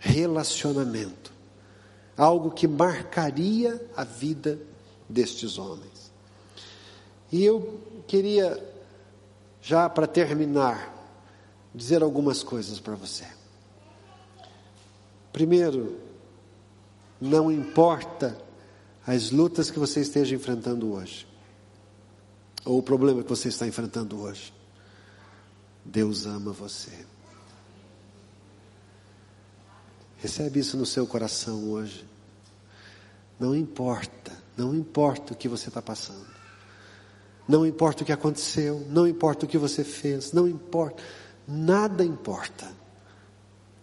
relacionamento, 0.00 1.32
algo 2.16 2.50
que 2.50 2.66
marcaria 2.66 3.80
a 3.96 4.02
vida 4.02 4.58
destes 5.08 5.56
homens. 5.56 6.10
E 7.30 7.44
eu 7.44 7.80
queria, 8.08 8.60
já 9.60 9.88
para 9.88 10.08
terminar, 10.08 11.01
dizer 11.74 12.02
algumas 12.02 12.42
coisas 12.42 12.78
para 12.78 12.94
você. 12.94 13.26
Primeiro, 15.32 15.98
não 17.20 17.50
importa 17.50 18.36
as 19.06 19.30
lutas 19.30 19.70
que 19.70 19.78
você 19.78 20.00
esteja 20.00 20.34
enfrentando 20.34 20.92
hoje, 20.92 21.26
ou 22.64 22.78
o 22.78 22.82
problema 22.82 23.22
que 23.22 23.28
você 23.28 23.48
está 23.48 23.66
enfrentando 23.66 24.20
hoje, 24.20 24.52
Deus 25.84 26.26
ama 26.26 26.52
você. 26.52 27.06
Recebe 30.18 30.60
isso 30.60 30.76
no 30.76 30.86
seu 30.86 31.04
coração 31.04 31.70
hoje. 31.70 32.06
Não 33.40 33.56
importa, 33.56 34.32
não 34.56 34.72
importa 34.72 35.32
o 35.32 35.36
que 35.36 35.48
você 35.48 35.68
está 35.68 35.82
passando. 35.82 36.30
Não 37.48 37.66
importa 37.66 38.04
o 38.04 38.06
que 38.06 38.12
aconteceu, 38.12 38.86
não 38.88 39.06
importa 39.08 39.46
o 39.46 39.48
que 39.48 39.58
você 39.58 39.82
fez, 39.82 40.32
não 40.32 40.46
importa. 40.46 41.02
Nada 41.46 42.04
importa. 42.04 42.70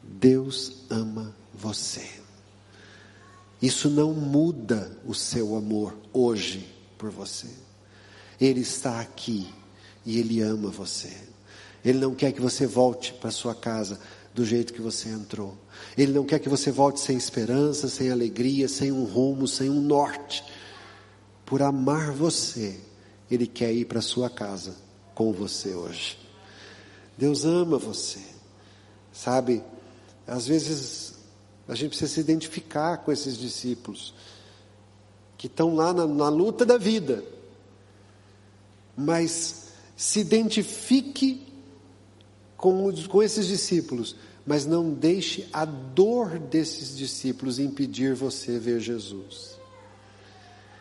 Deus 0.04 0.84
ama 0.90 1.36
você. 1.54 2.10
Isso 3.62 3.90
não 3.90 4.14
muda 4.14 4.98
o 5.06 5.14
seu 5.14 5.56
amor 5.56 5.96
hoje 6.14 6.68
por 6.98 7.10
você. 7.10 7.50
Ele 8.40 8.62
está 8.62 9.02
aqui 9.02 9.48
e 10.06 10.18
ele 10.18 10.42
ama 10.42 10.70
você. 10.70 11.16
Ele 11.84 12.00
não 12.00 12.16
quer 12.16 12.32
que 12.32 12.42
você 12.42 12.66
volte 12.66 13.14
para 13.14 13.32
sua 13.32 13.54
casa 13.54 14.00
do 14.34 14.46
jeito 14.46 14.74
que 14.74 14.82
você 14.82 15.10
entrou. 15.10 15.58
Ele 15.98 16.14
não 16.14 16.26
quer 16.26 16.40
que 16.40 16.50
você 16.50 16.72
volte 16.72 17.00
sem 17.02 17.18
esperança, 17.18 17.90
sem 17.90 18.10
alegria, 18.10 18.68
sem 18.68 18.92
um 18.92 19.04
rumo, 19.04 19.48
sem 19.48 19.70
um 19.70 19.82
norte. 19.82 20.44
Por 21.46 21.62
amar 21.62 22.12
você, 22.12 22.80
ele 23.30 23.48
quer 23.48 23.74
ir 23.74 23.86
para 23.86 24.02
sua 24.02 24.30
casa 24.30 24.76
com 25.14 25.34
você 25.34 25.74
hoje. 25.74 26.29
Deus 27.20 27.44
ama 27.44 27.78
você. 27.78 28.22
Sabe, 29.12 29.62
às 30.26 30.48
vezes 30.48 31.16
a 31.68 31.76
gente 31.76 31.90
precisa 31.90 32.14
se 32.14 32.20
identificar 32.22 33.00
com 33.00 33.12
esses 33.12 33.38
discípulos 33.38 34.14
que 35.38 35.48
estão 35.48 35.76
lá 35.76 35.94
na, 35.94 36.08
na 36.08 36.30
luta 36.30 36.66
da 36.66 36.78
vida, 36.78 37.24
mas 38.96 39.68
se 39.98 40.22
identifique 40.22 41.46
com, 42.56 42.90
com 43.10 43.22
esses 43.22 43.48
discípulos, 43.48 44.16
mas 44.46 44.66
não 44.66 44.90
deixe 44.90 45.46
a 45.52 45.66
dor 45.66 46.40
desses 46.40 46.96
discípulos 46.96 47.60
impedir 47.60 48.16
você 48.16 48.58
ver 48.58 48.80
Jesus. 48.80 49.59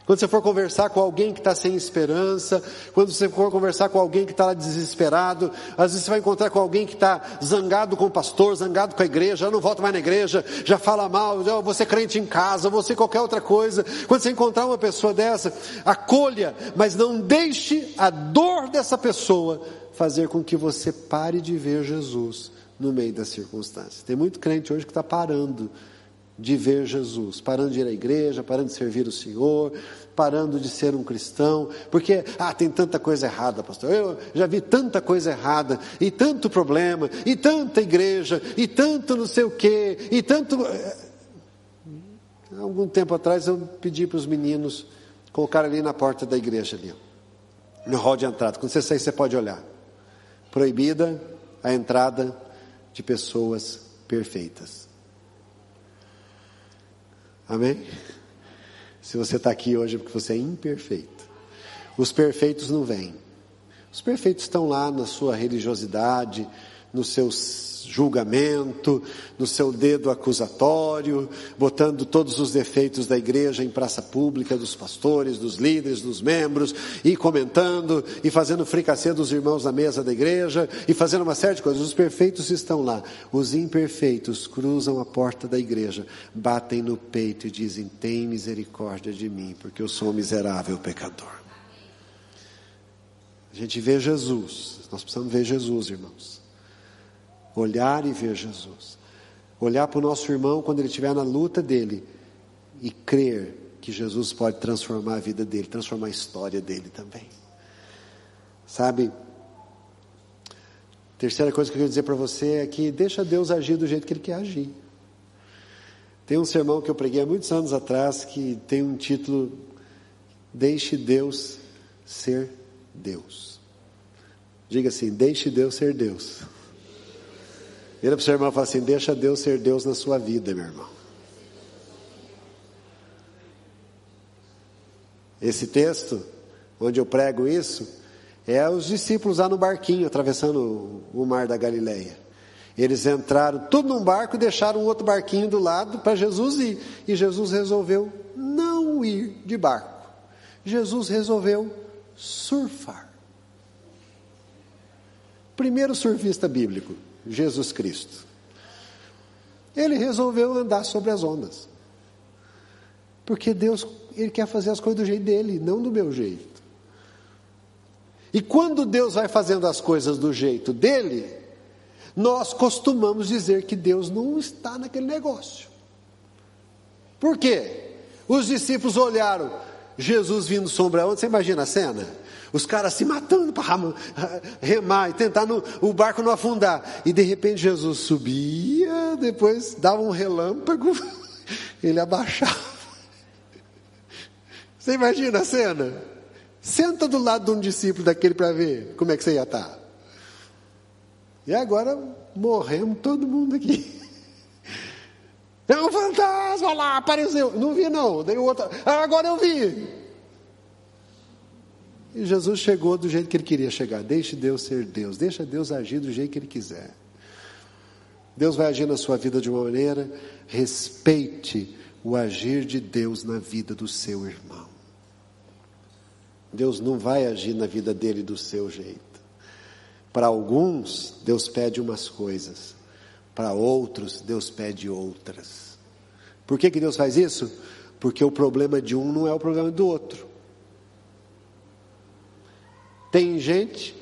Quando 0.08 0.20
você 0.20 0.26
for 0.26 0.40
conversar 0.40 0.88
com 0.88 1.00
alguém 1.00 1.34
que 1.34 1.40
está 1.40 1.54
sem 1.54 1.74
esperança, 1.74 2.62
quando 2.94 3.12
você 3.12 3.28
for 3.28 3.50
conversar 3.50 3.90
com 3.90 3.98
alguém 3.98 4.24
que 4.24 4.32
está 4.32 4.54
desesperado, 4.54 5.52
às 5.76 5.92
vezes 5.92 6.06
você 6.06 6.10
vai 6.12 6.18
encontrar 6.20 6.48
com 6.48 6.58
alguém 6.58 6.86
que 6.86 6.94
está 6.94 7.20
zangado 7.44 7.94
com 7.94 8.06
o 8.06 8.10
pastor, 8.10 8.56
zangado 8.56 8.94
com 8.94 9.02
a 9.02 9.04
igreja, 9.04 9.44
já 9.44 9.50
não 9.50 9.60
volta 9.60 9.82
mais 9.82 9.92
na 9.92 9.98
igreja, 9.98 10.42
já 10.64 10.78
fala 10.78 11.10
mal, 11.10 11.44
já 11.44 11.60
você 11.60 11.84
crente 11.84 12.18
em 12.18 12.24
casa, 12.24 12.70
você 12.70 12.96
qualquer 12.96 13.20
outra 13.20 13.38
coisa. 13.38 13.84
Quando 14.06 14.22
você 14.22 14.30
encontrar 14.30 14.64
uma 14.64 14.78
pessoa 14.78 15.12
dessa, 15.12 15.52
acolha, 15.84 16.54
mas 16.74 16.96
não 16.96 17.20
deixe 17.20 17.92
a 17.98 18.08
dor 18.08 18.70
dessa 18.70 18.96
pessoa 18.96 19.60
fazer 19.92 20.26
com 20.26 20.42
que 20.42 20.56
você 20.56 20.90
pare 20.90 21.38
de 21.38 21.58
ver 21.58 21.84
Jesus 21.84 22.50
no 22.80 22.94
meio 22.94 23.12
das 23.12 23.28
circunstâncias. 23.28 24.02
Tem 24.04 24.16
muito 24.16 24.38
crente 24.38 24.72
hoje 24.72 24.86
que 24.86 24.90
está 24.90 25.02
parando 25.02 25.70
de 26.38 26.56
ver 26.56 26.86
Jesus, 26.86 27.40
parando 27.40 27.70
de 27.70 27.80
ir 27.80 27.86
à 27.86 27.90
igreja, 27.90 28.44
parando 28.44 28.68
de 28.68 28.74
servir 28.74 29.08
o 29.08 29.12
Senhor, 29.12 29.72
parando 30.14 30.60
de 30.60 30.68
ser 30.68 30.94
um 30.94 31.02
cristão, 31.02 31.68
porque, 31.90 32.24
ah, 32.38 32.54
tem 32.54 32.70
tanta 32.70 32.98
coisa 32.98 33.26
errada, 33.26 33.62
pastor. 33.62 33.90
Eu 33.90 34.18
já 34.32 34.46
vi 34.46 34.60
tanta 34.60 35.00
coisa 35.00 35.32
errada, 35.32 35.80
e 36.00 36.12
tanto 36.12 36.48
problema, 36.48 37.10
e 37.26 37.34
tanta 37.34 37.80
igreja, 37.80 38.40
e 38.56 38.68
tanto 38.68 39.16
não 39.16 39.26
sei 39.26 39.44
o 39.44 39.50
quê, 39.50 39.98
e 40.12 40.22
tanto. 40.22 40.64
Eh, 40.64 40.96
há 42.56 42.60
algum 42.60 42.86
tempo 42.86 43.14
atrás 43.14 43.48
eu 43.48 43.58
pedi 43.80 44.06
para 44.06 44.18
os 44.18 44.26
meninos 44.26 44.86
colocar 45.32 45.64
ali 45.64 45.82
na 45.82 45.92
porta 45.92 46.24
da 46.24 46.36
igreja, 46.36 46.76
ali, 46.76 46.94
no 47.84 47.98
hall 47.98 48.16
de 48.16 48.26
entrada. 48.26 48.60
Quando 48.60 48.70
você 48.70 48.80
sair, 48.80 49.00
você 49.00 49.10
pode 49.10 49.36
olhar. 49.36 49.62
Proibida 50.52 51.20
a 51.64 51.72
entrada 51.74 52.36
de 52.92 53.02
pessoas 53.02 53.80
perfeitas. 54.06 54.87
Amém? 57.48 57.82
Se 59.00 59.16
você 59.16 59.36
está 59.36 59.50
aqui 59.50 59.76
hoje 59.76 59.96
é 59.96 59.98
porque 59.98 60.12
você 60.12 60.34
é 60.34 60.36
imperfeito. 60.36 61.26
Os 61.96 62.12
perfeitos 62.12 62.68
não 62.68 62.84
vêm. 62.84 63.14
Os 63.90 64.02
perfeitos 64.02 64.44
estão 64.44 64.68
lá 64.68 64.90
na 64.90 65.06
sua 65.06 65.34
religiosidade, 65.34 66.46
no 66.92 67.02
seu 67.02 67.30
julgamento, 67.88 69.02
no 69.38 69.46
seu 69.46 69.72
dedo 69.72 70.10
acusatório, 70.10 71.28
botando 71.58 72.04
todos 72.04 72.38
os 72.38 72.52
defeitos 72.52 73.06
da 73.06 73.16
igreja 73.16 73.64
em 73.64 73.70
praça 73.70 74.02
pública, 74.02 74.56
dos 74.56 74.74
pastores, 74.74 75.38
dos 75.38 75.56
líderes, 75.56 76.00
dos 76.00 76.20
membros, 76.20 76.74
e 77.04 77.16
comentando, 77.16 78.04
e 78.22 78.30
fazendo 78.30 78.66
fricassê 78.66 79.12
dos 79.12 79.32
irmãos 79.32 79.64
na 79.64 79.72
mesa 79.72 80.04
da 80.04 80.12
igreja, 80.12 80.68
e 80.86 80.94
fazendo 80.94 81.22
uma 81.22 81.34
série 81.34 81.56
de 81.56 81.62
coisas. 81.62 81.82
Os 81.82 81.94
perfeitos 81.94 82.50
estão 82.50 82.82
lá. 82.82 83.02
Os 83.32 83.54
imperfeitos 83.54 84.46
cruzam 84.46 85.00
a 85.00 85.04
porta 85.04 85.48
da 85.48 85.58
igreja, 85.58 86.06
batem 86.34 86.82
no 86.82 86.96
peito 86.96 87.46
e 87.46 87.50
dizem: 87.50 87.90
Tem 88.00 88.26
misericórdia 88.26 89.12
de 89.12 89.28
mim, 89.28 89.56
porque 89.58 89.82
eu 89.82 89.88
sou 89.88 90.10
um 90.10 90.12
miserável 90.12 90.78
pecador. 90.78 91.38
A 93.52 93.56
gente 93.56 93.80
vê 93.80 93.98
Jesus, 93.98 94.80
nós 94.92 95.02
precisamos 95.02 95.32
ver 95.32 95.44
Jesus, 95.44 95.90
irmãos. 95.90 96.37
Olhar 97.58 98.06
e 98.06 98.12
ver 98.12 98.34
Jesus. 98.34 98.98
Olhar 99.60 99.88
para 99.88 99.98
o 99.98 100.02
nosso 100.02 100.30
irmão 100.30 100.62
quando 100.62 100.78
ele 100.78 100.88
estiver 100.88 101.14
na 101.14 101.22
luta 101.22 101.60
dele 101.60 102.04
e 102.80 102.90
crer 102.90 103.54
que 103.80 103.90
Jesus 103.90 104.32
pode 104.32 104.58
transformar 104.58 105.16
a 105.16 105.20
vida 105.20 105.44
dele, 105.44 105.66
transformar 105.66 106.08
a 106.08 106.10
história 106.10 106.60
dele 106.60 106.90
também. 106.90 107.26
Sabe? 108.66 109.10
Terceira 111.18 111.50
coisa 111.50 111.70
que 111.70 111.76
eu 111.76 111.80
quero 111.80 111.88
dizer 111.88 112.02
para 112.04 112.14
você 112.14 112.58
é 112.58 112.66
que 112.66 112.92
deixa 112.92 113.24
Deus 113.24 113.50
agir 113.50 113.76
do 113.76 113.86
jeito 113.86 114.06
que 114.06 114.12
Ele 114.12 114.20
quer 114.20 114.34
agir. 114.34 114.70
Tem 116.24 116.38
um 116.38 116.44
sermão 116.44 116.80
que 116.80 116.90
eu 116.90 116.94
preguei 116.94 117.22
há 117.22 117.26
muitos 117.26 117.50
anos 117.50 117.72
atrás 117.72 118.24
que 118.24 118.56
tem 118.68 118.82
um 118.82 118.96
título: 118.96 119.50
Deixe 120.52 120.96
Deus 120.96 121.58
ser 122.04 122.50
Deus. 122.94 123.58
Diga 124.68 124.90
assim: 124.90 125.10
Deixe 125.10 125.50
Deus 125.50 125.74
ser 125.74 125.94
Deus. 125.94 126.42
Vira 128.00 128.16
para 128.16 128.22
o 128.22 128.24
seu 128.24 128.34
irmão 128.34 128.48
e 128.48 128.52
fala 128.52 128.64
assim: 128.64 128.80
deixa 128.80 129.14
Deus 129.14 129.40
ser 129.40 129.58
Deus 129.58 129.84
na 129.84 129.94
sua 129.94 130.18
vida, 130.18 130.54
meu 130.54 130.64
irmão. 130.64 130.88
Esse 135.40 135.66
texto, 135.66 136.24
onde 136.80 136.98
eu 137.00 137.06
prego 137.06 137.46
isso, 137.46 137.86
É 138.48 138.66
os 138.66 138.86
discípulos 138.86 139.36
lá 139.36 139.46
no 139.46 139.58
barquinho, 139.58 140.06
atravessando 140.06 141.02
o 141.12 141.26
mar 141.26 141.46
da 141.46 141.58
Galileia. 141.58 142.18
Eles 142.78 143.04
entraram 143.04 143.66
tudo 143.70 143.90
num 143.90 144.02
barco 144.02 144.36
e 144.36 144.38
deixaram 144.38 144.84
outro 144.84 145.04
barquinho 145.04 145.48
do 145.48 145.58
lado 145.58 145.98
para 145.98 146.16
Jesus 146.16 146.58
ir. 146.58 146.78
E 147.06 147.14
Jesus 147.14 147.50
resolveu 147.52 148.10
não 148.34 149.04
ir 149.04 149.42
de 149.44 149.58
barco. 149.58 150.08
Jesus 150.64 151.10
resolveu 151.10 151.70
surfar. 152.16 153.12
Primeiro 155.54 155.94
surfista 155.94 156.48
bíblico, 156.48 156.94
Jesus 157.28 157.72
Cristo. 157.72 158.26
Ele 159.76 159.96
resolveu 159.96 160.52
andar 160.54 160.84
sobre 160.84 161.10
as 161.10 161.22
ondas. 161.22 161.68
Porque 163.24 163.52
Deus, 163.52 163.86
Ele 164.16 164.30
quer 164.30 164.46
fazer 164.46 164.70
as 164.70 164.80
coisas 164.80 165.00
do 165.00 165.06
jeito 165.06 165.24
dele, 165.24 165.58
não 165.58 165.82
do 165.82 165.90
meu 165.90 166.10
jeito. 166.10 166.62
E 168.32 168.40
quando 168.40 168.84
Deus 168.84 169.14
vai 169.14 169.28
fazendo 169.28 169.66
as 169.66 169.80
coisas 169.80 170.18
do 170.18 170.32
jeito 170.32 170.72
dele, 170.72 171.30
nós 172.16 172.52
costumamos 172.52 173.28
dizer 173.28 173.64
que 173.64 173.76
Deus 173.76 174.10
não 174.10 174.38
está 174.38 174.78
naquele 174.78 175.06
negócio. 175.06 175.68
Por 177.20 177.36
quê? 177.38 177.92
Os 178.26 178.46
discípulos 178.46 178.96
olharam 178.96 179.50
Jesus 179.96 180.46
vindo 180.46 180.68
sombra 180.68 181.06
onde? 181.06 181.20
Você 181.20 181.26
imagina 181.26 181.62
a 181.62 181.66
cena? 181.66 182.06
Os 182.52 182.64
caras 182.64 182.94
se 182.94 183.04
matando 183.04 183.52
para 183.52 183.64
remar 184.60 185.10
e 185.10 185.12
tentar 185.12 185.46
no, 185.46 185.62
o 185.80 185.92
barco 185.92 186.22
não 186.22 186.32
afundar. 186.32 187.02
E 187.04 187.12
de 187.12 187.22
repente 187.22 187.60
Jesus 187.60 187.98
subia, 187.98 189.16
depois 189.20 189.74
dava 189.74 190.00
um 190.00 190.10
relâmpago, 190.10 190.92
ele 191.82 192.00
abaixava. 192.00 192.78
Você 194.78 194.94
imagina 194.94 195.40
a 195.40 195.44
cena? 195.44 196.02
Senta 196.60 197.06
do 197.06 197.18
lado 197.18 197.44
de 197.44 197.50
um 197.50 197.60
discípulo 197.60 198.04
daquele 198.04 198.34
para 198.34 198.52
ver 198.52 198.94
como 198.96 199.12
é 199.12 199.16
que 199.16 199.24
você 199.24 199.34
ia 199.34 199.42
estar. 199.42 199.64
Tá. 199.64 199.78
E 201.46 201.54
agora 201.54 201.98
morremos 202.34 202.98
todo 203.02 203.26
mundo 203.26 203.56
aqui. 203.56 203.96
É 205.70 205.78
um 205.78 205.92
fantasma 205.92 206.72
lá, 206.72 206.96
apareceu. 206.96 207.52
Não 207.52 207.74
vi 207.74 207.90
não. 207.90 208.24
Daí 208.24 208.38
o 208.38 208.44
outro, 208.44 208.70
ah, 208.86 209.02
agora 209.02 209.28
eu 209.28 209.36
vi. 209.36 209.86
E 212.14 212.24
Jesus 212.24 212.60
chegou 212.60 212.96
do 212.96 213.08
jeito 213.08 213.28
que 213.28 213.36
ele 213.36 213.44
queria 213.44 213.70
chegar. 213.70 214.02
Deixe 214.02 214.34
Deus 214.34 214.62
ser 214.62 214.84
Deus. 214.84 215.16
Deixa 215.16 215.44
Deus 215.44 215.70
agir 215.70 216.00
do 216.00 216.12
jeito 216.12 216.30
que 216.30 216.38
ele 216.38 216.46
quiser. 216.46 216.94
Deus 218.36 218.56
vai 218.56 218.66
agir 218.66 218.86
na 218.86 218.96
sua 218.96 219.16
vida 219.16 219.40
de 219.40 219.50
uma 219.50 219.64
maneira. 219.64 220.10
Respeite 220.46 221.76
o 222.02 222.16
agir 222.16 222.64
de 222.64 222.80
Deus 222.80 223.24
na 223.24 223.38
vida 223.38 223.74
do 223.74 223.86
seu 223.86 224.26
irmão. 224.26 224.66
Deus 226.52 226.80
não 226.80 226.98
vai 226.98 227.26
agir 227.26 227.54
na 227.54 227.66
vida 227.66 227.92
dele 227.92 228.22
do 228.22 228.36
seu 228.36 228.70
jeito. 228.70 228.98
Para 230.12 230.26
alguns, 230.26 231.14
Deus 231.24 231.48
pede 231.48 231.80
umas 231.80 232.08
coisas, 232.08 232.74
para 233.34 233.52
outros, 233.52 234.20
Deus 234.20 234.48
pede 234.48 234.88
outras. 234.88 235.78
Por 236.46 236.58
que, 236.58 236.70
que 236.70 236.80
Deus 236.80 236.96
faz 236.96 237.16
isso? 237.16 237.52
Porque 238.00 238.24
o 238.24 238.30
problema 238.30 238.80
de 238.80 238.96
um 238.96 239.12
não 239.12 239.28
é 239.28 239.32
o 239.32 239.38
problema 239.38 239.70
do 239.70 239.86
outro. 239.86 240.27
Tem 243.10 243.38
gente 243.38 243.96